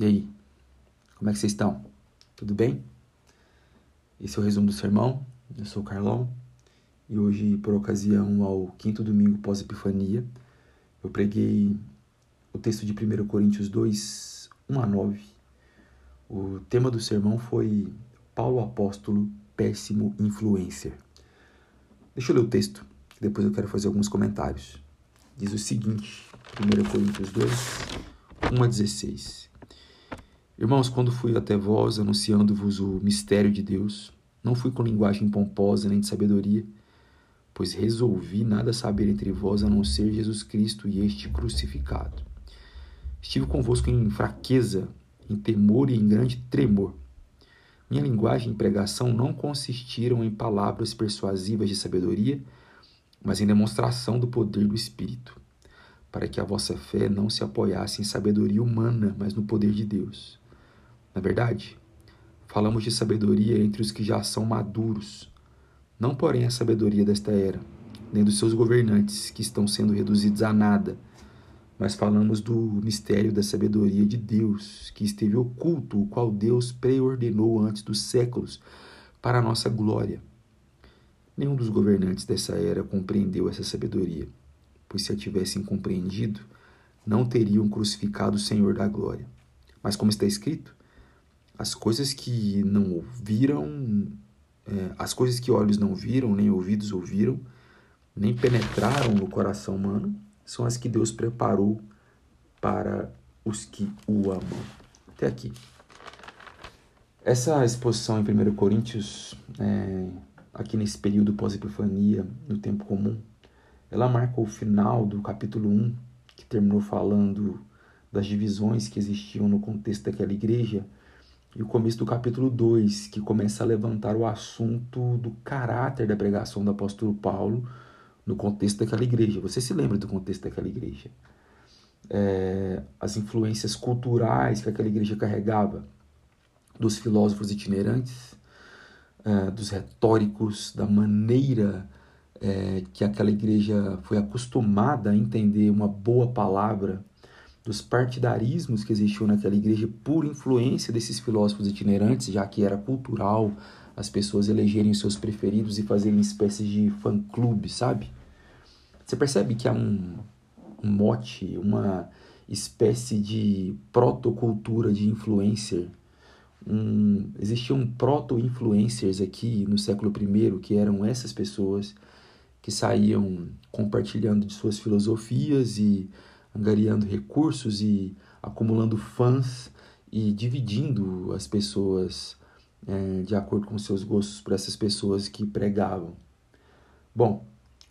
E 0.00 0.04
aí? 0.06 0.28
Como 1.16 1.28
é 1.28 1.34
que 1.34 1.38
vocês 1.38 1.52
estão? 1.52 1.84
Tudo 2.34 2.54
bem? 2.54 2.82
Esse 4.18 4.38
é 4.38 4.40
o 4.40 4.42
resumo 4.42 4.68
do 4.68 4.72
sermão. 4.72 5.26
Eu 5.58 5.66
sou 5.66 5.82
o 5.82 5.84
Carlão 5.84 6.26
e 7.06 7.18
hoje, 7.18 7.58
por 7.58 7.74
ocasião 7.74 8.42
ao 8.42 8.68
quinto 8.78 9.04
domingo 9.04 9.36
pós-Epifania, 9.40 10.24
eu 11.04 11.10
preguei 11.10 11.76
o 12.50 12.58
texto 12.58 12.86
de 12.86 12.92
1 12.92 13.26
Coríntios 13.26 13.68
2, 13.68 14.48
1 14.70 14.80
a 14.80 14.86
9. 14.86 15.20
O 16.30 16.60
tema 16.70 16.90
do 16.90 16.98
sermão 16.98 17.38
foi 17.38 17.86
Paulo 18.34 18.58
Apóstolo, 18.60 19.28
péssimo 19.54 20.14
influencer. 20.18 20.94
Deixa 22.14 22.32
eu 22.32 22.36
ler 22.36 22.44
o 22.44 22.48
texto, 22.48 22.86
depois 23.20 23.46
eu 23.46 23.52
quero 23.52 23.68
fazer 23.68 23.88
alguns 23.88 24.08
comentários. 24.08 24.82
Diz 25.36 25.52
o 25.52 25.58
seguinte, 25.58 26.26
1 26.58 26.90
Coríntios 26.90 27.30
2, 27.32 27.50
1 28.58 28.62
a 28.62 28.66
16. 28.66 29.49
Irmãos, 30.60 30.90
quando 30.90 31.10
fui 31.10 31.34
até 31.34 31.56
vós 31.56 31.98
anunciando-vos 31.98 32.80
o 32.80 33.00
mistério 33.02 33.50
de 33.50 33.62
Deus, 33.62 34.12
não 34.44 34.54
fui 34.54 34.70
com 34.70 34.82
linguagem 34.82 35.26
pomposa 35.26 35.88
nem 35.88 36.00
de 36.00 36.06
sabedoria, 36.06 36.66
pois 37.54 37.72
resolvi 37.72 38.44
nada 38.44 38.70
saber 38.70 39.08
entre 39.08 39.32
vós 39.32 39.64
a 39.64 39.70
não 39.70 39.82
ser 39.82 40.12
Jesus 40.12 40.42
Cristo 40.42 40.86
e 40.86 41.00
este 41.00 41.30
crucificado. 41.30 42.22
Estive 43.22 43.46
convosco 43.46 43.88
em 43.88 44.10
fraqueza, 44.10 44.86
em 45.30 45.36
temor 45.36 45.88
e 45.88 45.96
em 45.96 46.06
grande 46.06 46.36
tremor. 46.50 46.92
Minha 47.88 48.02
linguagem 48.02 48.52
e 48.52 48.54
pregação 48.54 49.14
não 49.14 49.32
consistiram 49.32 50.22
em 50.22 50.30
palavras 50.30 50.92
persuasivas 50.92 51.70
de 51.70 51.74
sabedoria, 51.74 52.38
mas 53.24 53.40
em 53.40 53.46
demonstração 53.46 54.18
do 54.18 54.26
poder 54.26 54.66
do 54.66 54.74
Espírito, 54.74 55.40
para 56.12 56.28
que 56.28 56.38
a 56.38 56.44
vossa 56.44 56.76
fé 56.76 57.08
não 57.08 57.30
se 57.30 57.42
apoiasse 57.42 58.02
em 58.02 58.04
sabedoria 58.04 58.62
humana, 58.62 59.16
mas 59.18 59.32
no 59.32 59.42
poder 59.42 59.72
de 59.72 59.86
Deus. 59.86 60.38
Na 61.14 61.20
verdade, 61.20 61.76
falamos 62.46 62.84
de 62.84 62.90
sabedoria 62.90 63.58
entre 63.58 63.82
os 63.82 63.90
que 63.90 64.02
já 64.02 64.22
são 64.22 64.44
maduros, 64.44 65.30
não 65.98 66.14
porém 66.14 66.44
a 66.44 66.50
sabedoria 66.50 67.04
desta 67.04 67.30
era, 67.30 67.60
nem 68.12 68.24
dos 68.24 68.38
seus 68.38 68.54
governantes 68.54 69.30
que 69.30 69.42
estão 69.42 69.66
sendo 69.66 69.92
reduzidos 69.92 70.42
a 70.42 70.52
nada, 70.52 70.96
mas 71.78 71.94
falamos 71.94 72.40
do 72.40 72.54
mistério 72.54 73.32
da 73.32 73.42
sabedoria 73.42 74.04
de 74.04 74.16
Deus, 74.16 74.90
que 74.94 75.04
esteve 75.04 75.36
oculto, 75.36 76.02
o 76.02 76.06
qual 76.06 76.30
Deus 76.30 76.70
preordenou 76.70 77.60
antes 77.60 77.82
dos 77.82 78.02
séculos 78.02 78.60
para 79.22 79.38
a 79.38 79.42
nossa 79.42 79.68
glória. 79.68 80.22
Nenhum 81.36 81.56
dos 81.56 81.70
governantes 81.70 82.26
dessa 82.26 82.54
era 82.56 82.82
compreendeu 82.82 83.48
essa 83.48 83.62
sabedoria, 83.62 84.28
pois 84.86 85.04
se 85.04 85.12
a 85.12 85.16
tivessem 85.16 85.62
compreendido, 85.62 86.40
não 87.06 87.24
teriam 87.24 87.66
crucificado 87.66 88.36
o 88.36 88.40
Senhor 88.40 88.74
da 88.74 88.86
glória. 88.86 89.26
Mas 89.82 89.96
como 89.96 90.10
está 90.10 90.26
escrito, 90.26 90.76
as 91.60 91.74
coisas 91.74 92.14
que 92.14 92.64
não 92.64 92.90
ouviram, 92.90 94.08
é, 94.66 94.92
as 94.98 95.12
coisas 95.12 95.38
que 95.38 95.50
olhos 95.50 95.76
não 95.76 95.94
viram, 95.94 96.34
nem 96.34 96.48
ouvidos 96.48 96.90
ouviram, 96.90 97.38
nem 98.16 98.34
penetraram 98.34 99.14
no 99.14 99.28
coração 99.28 99.76
humano, 99.76 100.18
são 100.42 100.64
as 100.64 100.78
que 100.78 100.88
Deus 100.88 101.12
preparou 101.12 101.78
para 102.62 103.12
os 103.44 103.66
que 103.66 103.92
o 104.06 104.30
amam. 104.30 104.58
Até 105.08 105.26
aqui. 105.26 105.52
Essa 107.22 107.62
exposição 107.62 108.18
em 108.18 108.22
1 108.22 108.54
Coríntios, 108.54 109.34
é, 109.58 110.08
aqui 110.54 110.78
nesse 110.78 110.96
período 110.96 111.34
pós-epifania, 111.34 112.26
no 112.48 112.56
tempo 112.56 112.86
comum, 112.86 113.20
ela 113.90 114.08
marca 114.08 114.40
o 114.40 114.46
final 114.46 115.04
do 115.04 115.20
capítulo 115.20 115.68
1, 115.68 115.94
que 116.28 116.46
terminou 116.46 116.80
falando 116.80 117.60
das 118.10 118.24
divisões 118.24 118.88
que 118.88 118.98
existiam 118.98 119.46
no 119.46 119.60
contexto 119.60 120.04
daquela 120.04 120.32
igreja 120.32 120.86
e 121.54 121.62
o 121.62 121.66
começo 121.66 121.98
do 121.98 122.06
capítulo 122.06 122.48
2, 122.48 123.08
que 123.08 123.20
começa 123.20 123.64
a 123.64 123.66
levantar 123.66 124.14
o 124.14 124.24
assunto 124.24 125.16
do 125.18 125.32
caráter 125.42 126.06
da 126.06 126.14
pregação 126.14 126.64
do 126.64 126.70
apóstolo 126.70 127.12
Paulo 127.14 127.68
no 128.24 128.36
contexto 128.36 128.78
daquela 128.78 129.02
igreja. 129.02 129.40
Você 129.40 129.60
se 129.60 129.74
lembra 129.74 129.98
do 129.98 130.06
contexto 130.06 130.44
daquela 130.44 130.68
igreja? 130.68 131.10
É, 132.08 132.82
as 133.00 133.16
influências 133.16 133.74
culturais 133.74 134.62
que 134.62 134.68
aquela 134.68 134.88
igreja 134.88 135.16
carregava, 135.16 135.84
dos 136.78 136.98
filósofos 136.98 137.50
itinerantes, 137.50 138.34
é, 139.24 139.50
dos 139.50 139.70
retóricos, 139.70 140.72
da 140.74 140.86
maneira 140.86 141.88
é, 142.40 142.84
que 142.92 143.04
aquela 143.04 143.30
igreja 143.30 143.98
foi 144.02 144.16
acostumada 144.16 145.10
a 145.10 145.16
entender 145.16 145.68
uma 145.68 145.86
boa 145.86 146.28
palavra 146.28 147.04
dos 147.64 147.82
partidarismos 147.82 148.84
que 148.84 148.92
existiam 148.92 149.26
naquela 149.26 149.54
igreja 149.54 149.88
por 150.02 150.24
influência 150.24 150.92
desses 150.92 151.20
filósofos 151.20 151.66
itinerantes, 151.66 152.28
já 152.32 152.46
que 152.46 152.64
era 152.64 152.76
cultural 152.76 153.52
as 153.96 154.08
pessoas 154.08 154.48
elegerem 154.48 154.94
seus 154.94 155.16
preferidos 155.16 155.78
e 155.78 155.82
fazerem 155.82 156.20
espécies 156.20 156.66
de 156.66 156.90
fã-clube, 157.02 157.68
sabe? 157.68 158.10
Você 159.04 159.14
percebe 159.16 159.54
que 159.54 159.68
há 159.68 159.72
um, 159.72 160.14
um 160.82 160.90
mote, 160.90 161.58
uma 161.58 162.08
espécie 162.48 163.18
de 163.18 163.74
protocultura 163.92 164.92
de 164.92 165.08
influencer. 165.08 165.88
Um, 166.66 167.30
existiam 167.38 167.86
proto-influencers 167.86 169.20
aqui 169.20 169.66
no 169.68 169.78
século 169.78 170.12
I, 170.16 170.58
que 170.60 170.76
eram 170.76 171.04
essas 171.04 171.32
pessoas 171.32 171.94
que 172.62 172.70
saíam 172.70 173.48
compartilhando 173.70 174.46
de 174.46 174.52
suas 174.52 174.78
filosofias 174.78 175.78
e 175.78 176.08
angariando 176.54 177.06
recursos 177.06 177.80
e 177.80 178.16
acumulando 178.42 178.96
fãs 178.96 179.70
e 180.10 180.32
dividindo 180.32 181.32
as 181.32 181.46
pessoas 181.46 182.36
é, 182.86 183.22
de 183.22 183.34
acordo 183.34 183.66
com 183.66 183.78
seus 183.78 184.02
gostos 184.02 184.40
para 184.40 184.54
essas 184.54 184.76
pessoas 184.76 185.28
que 185.28 185.46
pregavam. 185.46 186.14
Bom, 187.14 187.46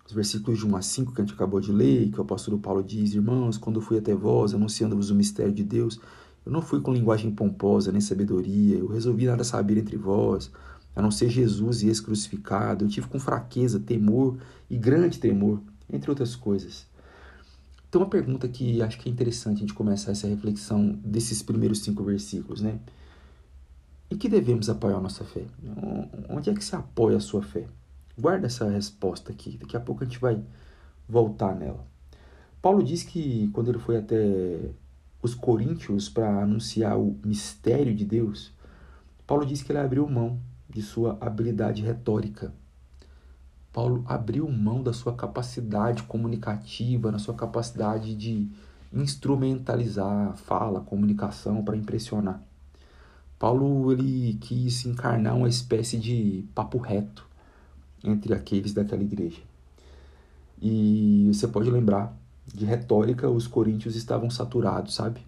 os 0.05 0.13
versículos 0.13 0.59
de 0.59 0.65
1 0.65 0.75
a 0.75 0.81
5 0.81 1.13
que 1.13 1.21
a 1.21 1.23
gente 1.23 1.35
acabou 1.35 1.59
de 1.59 1.71
ler, 1.71 2.09
que 2.09 2.17
o 2.17 2.23
apóstolo 2.23 2.57
Paulo 2.57 2.83
diz: 2.83 3.13
Irmãos, 3.13 3.57
quando 3.57 3.79
fui 3.79 3.97
até 3.97 4.13
vós, 4.13 4.53
anunciando-vos 4.53 5.11
o 5.11 5.15
mistério 5.15 5.53
de 5.53 5.63
Deus, 5.63 5.99
eu 6.45 6.51
não 6.51 6.61
fui 6.61 6.81
com 6.81 6.91
linguagem 6.91 7.31
pomposa 7.31 7.91
nem 7.91 8.01
sabedoria, 8.01 8.77
eu 8.77 8.87
resolvi 8.87 9.25
nada 9.25 9.43
saber 9.43 9.77
entre 9.77 9.97
vós, 9.97 10.51
a 10.95 11.01
não 11.01 11.11
ser 11.11 11.29
Jesus 11.29 11.83
e 11.83 11.89
esse 11.89 12.01
crucificado. 12.01 12.85
Eu 12.85 12.89
tive 12.89 13.07
com 13.07 13.19
fraqueza, 13.19 13.79
temor 13.79 14.37
e 14.67 14.77
grande 14.77 15.19
temor, 15.19 15.61
entre 15.91 16.09
outras 16.09 16.35
coisas. 16.35 16.88
Então, 17.89 18.01
uma 18.01 18.09
pergunta 18.09 18.47
que 18.47 18.83
acho 18.83 18.99
que 18.99 19.09
é 19.09 19.11
interessante 19.11 19.57
a 19.57 19.59
gente 19.61 19.73
começar 19.73 20.11
essa 20.11 20.27
reflexão 20.27 20.91
desses 21.03 21.41
primeiros 21.41 21.79
cinco 21.79 22.03
versículos, 22.03 22.61
né? 22.61 22.79
Em 24.11 24.15
que 24.15 24.29
devemos 24.29 24.69
apoiar 24.69 25.01
nossa 25.01 25.25
fé? 25.25 25.43
Onde 26.29 26.51
é 26.51 26.53
que 26.53 26.63
se 26.63 26.75
apoia 26.75 27.17
a 27.17 27.19
sua 27.19 27.41
fé? 27.41 27.65
Guarda 28.17 28.45
essa 28.45 28.69
resposta 28.69 29.31
aqui, 29.31 29.57
daqui 29.57 29.75
a 29.75 29.79
pouco 29.79 30.03
a 30.03 30.05
gente 30.05 30.19
vai 30.19 30.39
voltar 31.07 31.55
nela. 31.55 31.83
Paulo 32.61 32.83
diz 32.83 33.01
que 33.01 33.49
quando 33.53 33.69
ele 33.69 33.79
foi 33.79 33.97
até 33.97 34.69
os 35.21 35.33
coríntios 35.33 36.09
para 36.09 36.43
anunciar 36.43 36.99
o 36.99 37.17
mistério 37.25 37.95
de 37.95 38.05
Deus, 38.05 38.53
Paulo 39.25 39.45
diz 39.45 39.63
que 39.63 39.71
ele 39.71 39.79
abriu 39.79 40.07
mão 40.07 40.39
de 40.69 40.83
sua 40.83 41.17
habilidade 41.19 41.81
retórica 41.81 42.53
Paulo 43.71 44.03
abriu 44.07 44.49
mão 44.49 44.81
da 44.81 44.93
sua 44.93 45.13
capacidade 45.13 46.03
comunicativa, 46.03 47.11
na 47.11 47.19
sua 47.19 47.35
capacidade 47.35 48.15
de 48.15 48.47
instrumentalizar 48.91 50.35
fala, 50.37 50.81
comunicação 50.81 51.63
para 51.63 51.77
impressionar. 51.77 52.41
Paulo 53.37 53.91
ele 53.91 54.37
quis 54.41 54.85
encarnar 54.85 55.37
uma 55.37 55.47
espécie 55.47 55.97
de 55.97 56.43
papo 56.53 56.77
reto 56.77 57.25
entre 58.03 58.33
aqueles 58.33 58.73
daquela 58.73 59.03
igreja. 59.03 59.41
E 60.61 61.29
você 61.31 61.47
pode 61.47 61.69
lembrar, 61.69 62.13
de 62.45 62.65
retórica 62.65 63.29
os 63.29 63.47
coríntios 63.47 63.95
estavam 63.95 64.29
saturados, 64.29 64.95
sabe? 64.95 65.21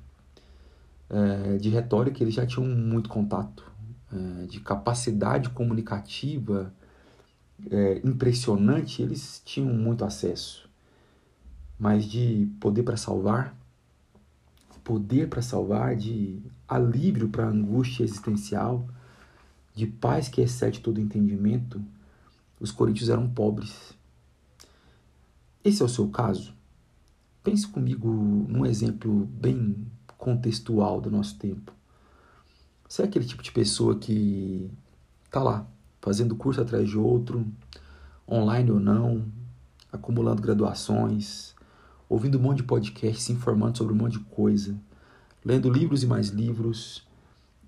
É, 1.10 1.57
de 1.57 1.69
retórica 1.69 2.24
eles 2.24 2.33
já 2.33 2.45
tinham 2.45 2.66
muito 2.68 3.10
contato, 3.10 3.63
é, 4.12 4.45
de 4.48 4.60
capacidade 4.60 5.50
comunicativa 5.50 6.74
é, 7.69 8.02
impressionante, 8.04 9.02
eles 9.02 9.42
tinham 9.46 9.74
muito 9.74 10.04
acesso. 10.04 10.69
Mas 11.78 12.06
de 12.06 12.50
poder 12.60 12.84
para 12.84 12.98
salvar, 12.98 13.56
poder 14.84 15.30
para 15.30 15.42
salvar, 15.42 15.96
de 15.96 16.42
alívio 16.68 17.30
para 17.30 17.46
a 17.46 17.50
angústia 17.50 18.04
existencial, 18.04 18.88
de 19.75 19.88
paz 19.88 20.28
que 20.28 20.42
excede 20.42 20.80
todo 20.80 21.00
entendimento, 21.00 21.81
os 22.60 22.72
coríntios 22.72 23.10
eram 23.10 23.30
pobres. 23.30 23.94
Esse 25.64 25.81
é 25.81 25.86
o 25.86 25.90
seu 25.90 26.07
caso? 26.10 26.54
Pense 27.44 27.68
comigo 27.68 28.07
num 28.07 28.66
exemplo 28.66 29.25
bem 29.25 29.88
contextual 30.18 31.02
do 31.02 31.10
nosso 31.10 31.38
tempo. 31.38 31.74
Você 32.88 33.02
é 33.02 33.06
aquele 33.06 33.25
tipo 33.25 33.42
de 33.42 33.52
pessoa 33.52 33.98
que 33.98 34.69
está 35.25 35.42
lá, 35.42 35.66
fazendo 36.01 36.36
curso 36.36 36.62
atrás 36.62 36.89
de 36.89 36.98
outro, 36.98 37.45
online 38.27 38.71
ou 38.71 38.80
não, 38.80 39.25
acumulando 39.92 40.42
graduações, 40.42 41.53
ouvindo 42.09 42.38
um 42.38 42.42
monte 42.42 42.57
de 42.57 42.63
podcast, 42.63 43.21
se 43.21 43.31
informando 43.31 43.77
sobre 43.77 43.94
um 43.94 43.98
monte 43.98 44.13
de 44.13 44.25
coisa, 44.25 44.75
lendo 45.45 45.69
livros 45.69 46.03
e 46.03 46.07
mais 46.07 46.30
livros, 46.30 47.07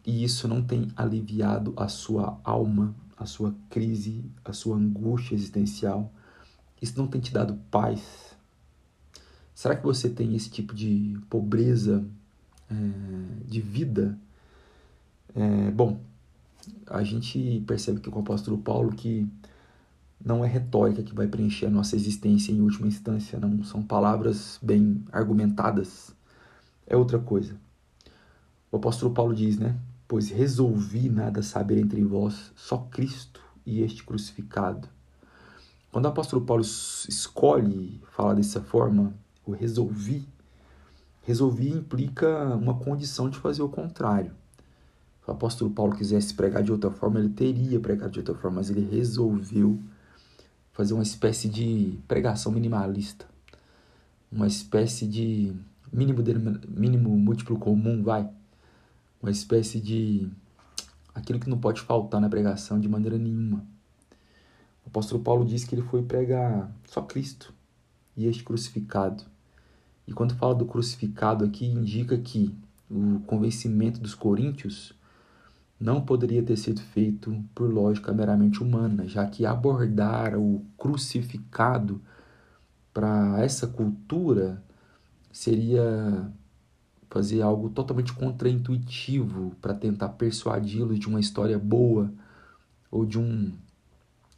e 0.06 0.24
isso 0.24 0.48
não 0.48 0.62
tem 0.62 0.90
aliviado 0.96 1.74
a 1.78 1.88
sua 1.88 2.40
alma, 2.44 2.94
a 3.18 3.26
sua 3.26 3.56
crise, 3.70 4.26
a 4.44 4.52
sua 4.52 4.76
angústia 4.76 5.36
existencial. 5.36 6.12
Isso 6.82 6.98
não 6.98 7.08
tem 7.08 7.22
te 7.22 7.32
dado 7.32 7.58
paz. 7.72 8.36
Será 9.56 9.76
que 9.76 9.84
você 9.84 10.10
tem 10.10 10.36
esse 10.36 10.50
tipo 10.50 10.74
de 10.76 11.18
pobreza 11.30 12.06
é, 12.70 12.76
de 13.46 13.62
vida? 13.62 14.18
É, 15.34 15.72
bom, 15.72 16.02
a 16.88 17.04
gente 17.04 17.64
percebe 17.68 18.00
que 18.00 18.10
o 18.10 18.20
apóstolo 18.20 18.58
Paulo 18.58 18.94
que 18.94 19.28
não 20.24 20.44
é 20.44 20.48
retórica 20.48 21.04
que 21.04 21.14
vai 21.14 21.28
preencher 21.28 21.66
a 21.66 21.70
nossa 21.70 21.96
existência 21.96 22.52
em 22.52 22.62
última 22.62 22.88
instância, 22.88 23.40
não 23.40 23.64
são 23.64 23.84
palavras 23.84 24.58
bem 24.62 25.04
argumentadas, 25.12 26.16
é 26.88 26.96
outra 26.96 27.20
coisa. 27.20 27.56
O 28.72 28.78
apóstolo 28.78 29.14
Paulo 29.14 29.36
diz, 29.36 29.58
né? 29.58 29.78
Pois 30.08 30.30
resolvi 30.30 31.10
nada 31.10 31.42
saber 31.42 31.78
entre 31.78 32.04
vós, 32.04 32.52
só 32.56 32.78
Cristo 32.78 33.42
e 33.66 33.82
este 33.82 34.04
crucificado. 34.04 34.88
Quando 35.92 36.06
o 36.06 36.10
apóstolo 36.10 36.46
Paulo 36.46 36.64
escolhe 36.64 38.02
falar 38.12 38.34
dessa 38.34 38.62
forma, 38.62 39.14
o 39.46 39.52
resolvi, 39.52 40.28
resolvi 41.22 41.70
implica 41.70 42.56
uma 42.56 42.76
condição 42.76 43.30
de 43.30 43.38
fazer 43.38 43.62
o 43.62 43.70
contrário. 43.70 44.32
O 45.26 45.32
apóstolo 45.32 45.72
Paulo 45.72 45.96
quisesse 45.96 46.34
pregar 46.34 46.64
de 46.64 46.72
outra 46.72 46.92
forma, 46.92 47.20
ele 47.20 47.30
teria 47.30 47.80
pregado 47.80 48.12
de 48.12 48.20
outra 48.20 48.36
forma, 48.36 48.58
mas 48.58 48.70
ele 48.70 48.86
resolveu 48.90 49.80
fazer 50.74 50.94
uma 50.94 51.04
espécie 51.04 51.48
de 51.48 51.98
pregação 52.08 52.52
minimalista, 52.52 53.26
uma 54.32 54.48
espécie 54.48 55.08
de 55.08 55.54
mínimo, 55.92 56.22
mínimo 56.68 57.10
múltiplo 57.18 57.58
comum, 57.58 58.04
vai, 58.04 58.30
uma 59.22 59.32
espécie 59.32 59.80
de 59.80 60.30
aquilo 61.14 61.40
que 61.40 61.50
não 61.50 61.60
pode 61.60 61.80
faltar 61.82 62.20
na 62.20 62.28
pregação 62.28 62.80
de 62.80 62.90
maneira 62.90 63.18
nenhuma. 63.18 63.66
O 64.84 64.90
apóstolo 64.90 65.24
Paulo 65.24 65.46
diz 65.46 65.64
que 65.64 65.76
ele 65.76 65.84
foi 65.84 66.02
pregar 66.04 66.70
só 66.86 67.02
Cristo 67.02 67.54
e 68.18 68.26
este 68.26 68.44
crucificado. 68.44 69.24
E 70.06 70.12
quando 70.12 70.36
fala 70.36 70.54
do 70.54 70.66
crucificado 70.66 71.46
aqui, 71.46 71.66
indica 71.66 72.18
que 72.18 72.54
o 72.90 73.22
convencimento 73.22 74.02
dos 74.02 74.14
coríntios 74.14 74.94
não 75.84 76.00
poderia 76.00 76.42
ter 76.42 76.56
sido 76.56 76.80
feito 76.80 77.44
por 77.54 77.70
lógica 77.70 78.14
meramente 78.14 78.64
humana, 78.64 79.06
já 79.06 79.28
que 79.28 79.46
abordar 79.46 80.38
o 80.38 80.66
crucificado 80.78 82.02
para 82.94 83.44
essa 83.44 83.68
cultura 83.68 84.64
seria 85.30 86.32
fazer 87.10 87.42
algo 87.42 87.70
totalmente 87.70 88.14
contraintuitivo 88.14 89.52
para 89.62 89.74
tentar 89.74 90.10
persuadi-los 90.10 90.98
de 90.98 91.08
uma 91.10 91.20
história 91.20 91.60
boa 91.60 92.10
ou 92.90 93.06
de 93.06 93.20
um, 93.20 93.52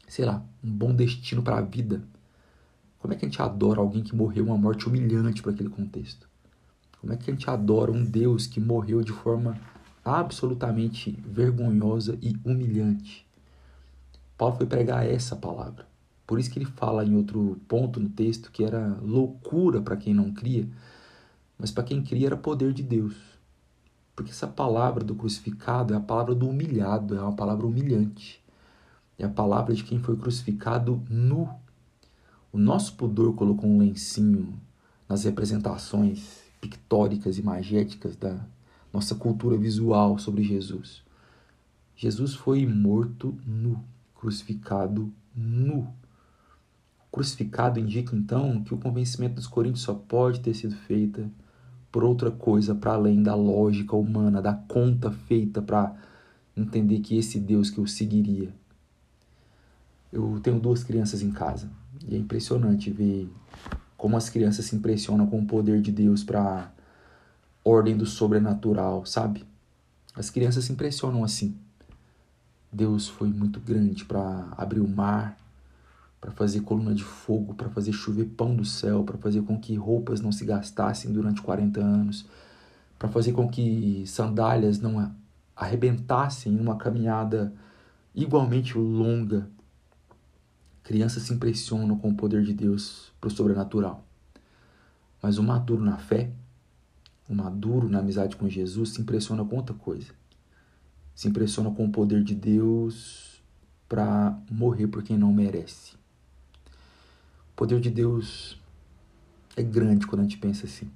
sei 0.07 0.25
lá, 0.25 0.44
um 0.63 0.71
bom 0.71 0.95
destino 0.95 1.44
para 1.44 1.59
a 1.59 1.62
vida. 1.62 2.01
Como 2.98 3.13
é 3.13 3.18
que 3.18 3.24
a 3.24 3.30
gente 3.30 3.39
adora 3.39 3.81
alguém 3.81 4.01
que 4.01 4.15
morreu 4.15 4.45
uma 4.45 4.57
morte 4.57 4.88
humilhante 4.88 5.44
para 5.44 5.51
aquele 5.51 5.69
contexto? 5.69 6.27
Como 7.00 7.13
é 7.13 7.18
que 7.18 7.30
a 7.30 7.33
gente 7.36 7.48
adora 7.48 7.91
um 7.91 8.03
Deus 8.03 8.48
que 8.48 8.59
morreu 8.59 9.03
de 9.03 9.12
forma 9.12 9.56
absolutamente 10.06 11.12
vergonhosa 11.25 12.16
e 12.22 12.36
humilhante. 12.46 13.25
Paulo 14.38 14.56
foi 14.56 14.68
pregar 14.68 15.04
essa 15.04 15.36
palavra. 15.36 15.88
Por 16.28 16.40
isso 16.40 16.52
que 16.52 16.60
ele 16.60 16.66
fala 16.66 17.04
em 17.04 17.16
outro 17.16 17.60
ponto 17.68 18.00
no 18.00 18.10
texto 18.10 18.52
que 18.52 18.63
era 18.63 18.98
loucura 19.02 19.81
para 19.81 19.98
quem 19.98 20.13
não 20.13 20.31
cria, 20.31 20.68
mas 21.57 21.72
para 21.72 21.84
quem 21.84 22.04
cria 22.04 22.28
era 22.28 22.38
poder 22.38 22.72
de 22.72 22.84
Deus. 22.84 23.16
Porque 24.16 24.31
essa 24.31 24.48
palavra 24.48 25.04
do 25.04 25.16
crucificado 25.16 25.94
é 25.94 25.98
a 25.98 26.00
palavra 26.00 26.36
do 26.36 26.48
humilhado, 26.48 27.16
é 27.16 27.22
uma 27.22 27.36
palavra 27.36 27.66
humilhante. 27.66 28.44
É 29.18 29.25
a 29.25 29.30
palavra 29.30 29.74
de 29.74 29.84
quem 29.84 30.00
foi 30.00 30.16
crucificado 30.16 31.01
nu. 31.10 31.50
O 32.51 32.58
nosso 32.58 32.96
pudor 32.96 33.34
colocou 33.34 33.69
um 33.69 33.80
lencinho 33.80 34.54
nas 35.08 35.24
representações 35.24 36.44
pictóricas 36.62 37.38
e 37.38 37.44
magéticas 37.44 38.16
da, 38.16 38.40
nossa 38.95 39.13
cultura 39.13 39.57
visual 39.57 40.18
sobre 40.18 40.42
Jesus. 40.42 41.03
Jesus 41.97 42.33
foi 42.33 42.65
morto 42.65 43.38
nu, 43.45 43.83
crucificado 44.15 45.12
nu. 45.36 45.94
Crucificado 47.12 47.77
indica 47.77 48.15
então 48.15 48.63
que 48.63 48.74
o 48.74 48.77
convencimento 48.77 49.36
dos 49.36 49.47
coríntios 49.47 49.83
só 49.83 49.94
pode 49.94 50.39
ter 50.39 50.53
sido 50.53 50.75
feita 50.75 51.30
por 51.92 52.06
outra 52.06 52.31
coisa 52.31 52.74
para 52.74 52.94
além 52.94 53.21
da 53.21 53.36
lógica 53.36 53.95
humana, 53.97 54.42
da 54.42 54.53
conta 54.53 55.12
feita 55.12 55.62
para 55.62 55.94
entender 56.56 57.00
que 57.00 57.18
esse 57.18 57.38
Deus 57.38 57.69
que 57.69 57.80
eu 57.80 57.88
seguiria. 57.88 58.53
Eu 60.12 60.39
tenho 60.41 60.57
duas 60.57 60.86
crianças 60.86 61.21
em 61.21 61.31
casa 61.31 61.69
e 62.07 62.15
é 62.15 62.18
impressionante 62.18 62.89
ver 62.91 63.30
como 63.98 64.15
as 64.15 64.30
crianças 64.30 64.65
se 64.65 64.75
impressionam 64.75 65.27
com 65.27 65.39
o 65.39 65.45
poder 65.45 65.81
de 65.81 65.91
Deus 65.91 66.24
para 66.24 66.71
ordem 67.65 67.97
do 67.97 68.06
sobrenatural, 68.06 69.03
sabe? 69.07 69.44
As 70.13 70.29
crianças 70.29 70.65
se 70.65 70.71
impressionam 70.71 71.23
assim. 71.23 71.57
Deus 72.71 73.07
foi 73.07 73.27
muito 73.27 73.59
grande 73.59 74.06
para 74.06 74.47
abrir 74.56 74.81
o 74.81 74.88
mar, 74.88 75.35
para 76.21 76.31
fazer 76.31 76.62
coluna 76.62 76.94
de 76.94 77.03
fogo, 77.03 77.56
para 77.56 77.69
fazer 77.69 77.91
chover 77.91 78.25
pão 78.25 78.56
do 78.56 78.63
céu, 78.63 79.03
para 79.03 79.17
fazer 79.17 79.41
com 79.41 79.59
que 79.59 79.75
roupas 79.75 80.21
não 80.21 80.31
se 80.31 80.45
gastassem 80.45 81.12
durante 81.12 81.41
40 81.41 81.79
anos, 81.81 82.25
para 83.00 83.09
fazer 83.09 83.31
com 83.31 83.50
que 83.50 84.03
sandálias 84.06 84.79
não 84.79 85.12
arrebentassem 85.56 86.53
em 86.53 86.59
uma 86.59 86.77
caminhada 86.77 87.51
igualmente 88.13 88.77
longa. 88.77 89.50
Crianças 90.83 91.23
se 91.23 91.33
impressionam 91.33 91.97
com 91.97 92.09
o 92.09 92.15
poder 92.15 92.44
de 92.44 92.53
Deus 92.53 93.12
para 93.19 93.27
o 93.27 93.31
sobrenatural. 93.31 94.06
Mas 95.21 95.38
o 95.38 95.44
maduro 95.44 95.83
na 95.83 95.97
fé 95.97 96.31
o 97.27 97.33
maduro 97.33 97.89
na 97.89 98.00
amizade 98.00 98.36
com 98.36 98.48
Jesus 98.48 98.89
se 98.89 99.01
impressiona 99.01 99.44
com 99.44 99.56
outra 99.56 99.75
coisa. 99.75 100.13
Se 101.13 101.27
impressiona 101.27 101.72
com 101.72 101.86
o 101.86 101.92
poder 101.92 102.24
de 102.24 102.36
Deus 102.36 103.42
para 103.88 104.38
morrer 104.50 104.88
por 104.88 105.04
quem 105.04 105.18
não 105.18 105.33
merece. 105.33 105.94
O 107.51 107.56
poder 107.56 107.80
de 107.80 107.89
Deus 107.89 108.60
é 109.56 109.63
grande 109.63 110.06
quando 110.06 110.22
a 110.22 110.24
gente 110.24 110.38
pensa 110.38 110.66
assim. 110.66 110.91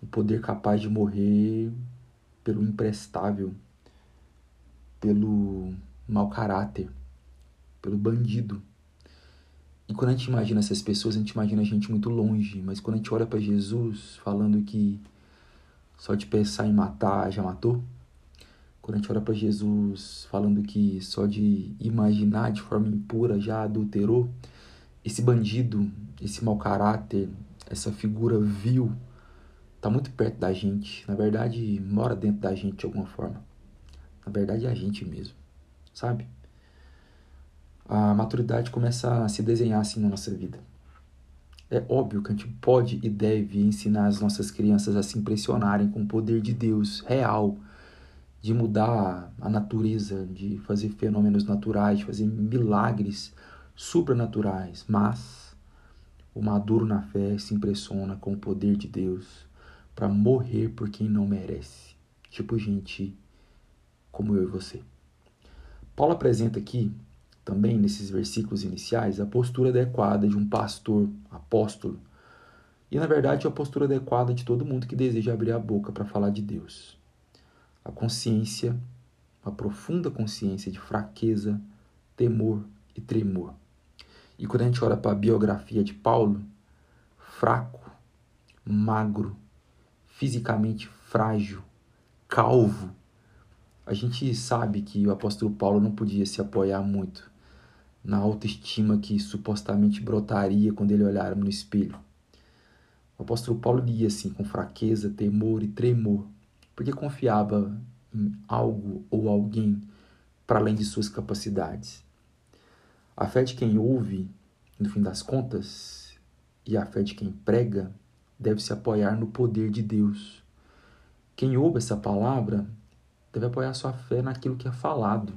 O 0.00 0.06
poder 0.06 0.40
capaz 0.40 0.80
de 0.80 0.88
morrer 0.88 1.70
pelo 2.42 2.62
imprestável, 2.62 3.54
pelo 5.00 5.74
mau 6.08 6.30
caráter, 6.30 6.88
pelo 7.82 7.96
bandido, 7.96 8.62
e 9.88 9.94
quando 9.94 10.10
a 10.10 10.12
gente 10.12 10.26
imagina 10.26 10.60
essas 10.60 10.82
pessoas, 10.82 11.16
a 11.16 11.18
gente 11.18 11.30
imagina 11.30 11.62
a 11.62 11.64
gente 11.64 11.90
muito 11.90 12.10
longe, 12.10 12.60
mas 12.60 12.78
quando 12.78 12.94
a 12.94 12.96
gente 12.98 13.12
olha 13.12 13.26
para 13.26 13.40
Jesus 13.40 14.16
falando 14.22 14.62
que 14.62 15.00
só 15.96 16.14
de 16.14 16.26
pensar 16.26 16.66
em 16.66 16.72
matar 16.72 17.30
já 17.30 17.42
matou, 17.42 17.82
quando 18.82 18.96
a 18.96 18.98
gente 18.98 19.10
olha 19.10 19.20
para 19.20 19.32
Jesus 19.32 20.26
falando 20.30 20.62
que 20.62 21.00
só 21.00 21.26
de 21.26 21.74
imaginar 21.80 22.52
de 22.52 22.60
forma 22.60 22.86
impura 22.88 23.40
já 23.40 23.62
adulterou, 23.62 24.28
esse 25.02 25.22
bandido, 25.22 25.90
esse 26.20 26.44
mau 26.44 26.58
caráter, 26.58 27.30
essa 27.66 27.90
figura 27.90 28.38
vil, 28.38 28.92
tá 29.80 29.88
muito 29.88 30.10
perto 30.10 30.38
da 30.38 30.52
gente. 30.52 31.04
Na 31.08 31.14
verdade, 31.14 31.80
mora 31.80 32.14
dentro 32.14 32.40
da 32.40 32.54
gente 32.54 32.76
de 32.76 32.84
alguma 32.84 33.06
forma. 33.06 33.42
Na 34.24 34.30
verdade, 34.30 34.66
é 34.66 34.70
a 34.70 34.74
gente 34.74 35.04
mesmo, 35.04 35.34
sabe? 35.94 36.26
A 37.88 38.14
maturidade 38.14 38.70
começa 38.70 39.24
a 39.24 39.28
se 39.28 39.42
desenhar 39.42 39.80
assim 39.80 39.98
na 39.98 40.08
nossa 40.08 40.30
vida. 40.32 40.60
É 41.70 41.84
óbvio 41.88 42.22
que 42.22 42.28
a 42.28 42.34
gente 42.34 42.46
pode 42.60 43.00
e 43.02 43.08
deve 43.08 43.60
ensinar 43.60 44.06
as 44.06 44.20
nossas 44.20 44.50
crianças 44.50 44.94
a 44.94 45.02
se 45.02 45.18
impressionarem 45.18 45.90
com 45.90 46.02
o 46.02 46.06
poder 46.06 46.40
de 46.40 46.52
Deus 46.52 47.00
real, 47.00 47.56
de 48.40 48.54
mudar 48.54 49.32
a 49.40 49.48
natureza, 49.48 50.26
de 50.26 50.58
fazer 50.58 50.90
fenômenos 50.90 51.44
naturais, 51.44 51.98
de 51.98 52.04
fazer 52.04 52.26
milagres 52.26 53.34
supranaturais, 53.74 54.84
mas 54.88 55.56
o 56.34 56.42
maduro 56.42 56.86
na 56.86 57.02
fé 57.02 57.36
se 57.38 57.54
impressiona 57.54 58.16
com 58.16 58.32
o 58.32 58.38
poder 58.38 58.76
de 58.76 58.86
Deus 58.86 59.46
para 59.94 60.08
morrer 60.08 60.68
por 60.68 60.88
quem 60.88 61.08
não 61.08 61.26
merece, 61.26 61.94
tipo 62.30 62.58
gente 62.58 63.16
como 64.12 64.36
eu 64.36 64.44
e 64.44 64.46
você. 64.46 64.80
Paulo 65.94 66.12
apresenta 66.12 66.58
aqui 66.58 66.92
também 67.48 67.78
nesses 67.78 68.10
versículos 68.10 68.62
iniciais 68.62 69.18
a 69.18 69.24
postura 69.24 69.70
adequada 69.70 70.28
de 70.28 70.36
um 70.36 70.46
pastor, 70.46 71.08
apóstolo. 71.30 71.98
E 72.90 72.98
na 72.98 73.06
verdade 73.06 73.46
a 73.46 73.50
postura 73.50 73.86
adequada 73.86 74.34
de 74.34 74.44
todo 74.44 74.66
mundo 74.66 74.86
que 74.86 74.94
deseja 74.94 75.32
abrir 75.32 75.52
a 75.52 75.58
boca 75.58 75.90
para 75.90 76.04
falar 76.04 76.28
de 76.28 76.42
Deus. 76.42 76.98
A 77.82 77.90
consciência, 77.90 78.78
uma 79.42 79.50
profunda 79.50 80.10
consciência 80.10 80.70
de 80.70 80.78
fraqueza, 80.78 81.58
temor 82.14 82.62
e 82.94 83.00
tremor. 83.00 83.54
E 84.38 84.46
quando 84.46 84.60
a 84.60 84.66
gente 84.66 84.84
olha 84.84 84.98
para 84.98 85.12
a 85.12 85.14
biografia 85.14 85.82
de 85.82 85.94
Paulo, 85.94 86.42
fraco, 87.16 87.90
magro, 88.62 89.34
fisicamente 90.04 90.86
frágil, 90.86 91.62
calvo. 92.28 92.90
A 93.86 93.94
gente 93.94 94.34
sabe 94.34 94.82
que 94.82 95.06
o 95.06 95.10
apóstolo 95.10 95.50
Paulo 95.50 95.80
não 95.80 95.92
podia 95.92 96.26
se 96.26 96.42
apoiar 96.42 96.82
muito 96.82 97.27
na 98.08 98.16
autoestima 98.16 98.96
que 98.96 99.20
supostamente 99.20 100.00
brotaria 100.00 100.72
quando 100.72 100.92
ele 100.92 101.04
olhara 101.04 101.34
no 101.34 101.46
espelho. 101.46 101.94
O 103.18 103.22
apóstolo 103.22 103.58
Paulo 103.58 103.84
lia 103.84 104.06
assim 104.06 104.30
com 104.30 104.46
fraqueza, 104.46 105.10
temor 105.10 105.62
e 105.62 105.68
tremor, 105.68 106.26
porque 106.74 106.90
confiava 106.90 107.78
em 108.14 108.34
algo 108.48 109.04
ou 109.10 109.28
alguém 109.28 109.82
para 110.46 110.58
além 110.58 110.74
de 110.74 110.86
suas 110.86 111.06
capacidades. 111.06 112.02
A 113.14 113.26
fé 113.26 113.44
de 113.44 113.54
quem 113.54 113.76
ouve, 113.76 114.26
no 114.80 114.88
fim 114.88 115.02
das 115.02 115.20
contas, 115.20 116.14
e 116.64 116.78
a 116.78 116.86
fé 116.86 117.02
de 117.02 117.14
quem 117.14 117.30
prega 117.30 117.92
deve 118.38 118.62
se 118.62 118.72
apoiar 118.72 119.18
no 119.18 119.26
poder 119.26 119.70
de 119.70 119.82
Deus. 119.82 120.42
Quem 121.36 121.58
ouve 121.58 121.76
essa 121.76 121.96
palavra 121.96 122.66
deve 123.34 123.44
apoiar 123.44 123.74
sua 123.74 123.92
fé 123.92 124.22
naquilo 124.22 124.56
que 124.56 124.66
é 124.66 124.72
falado, 124.72 125.34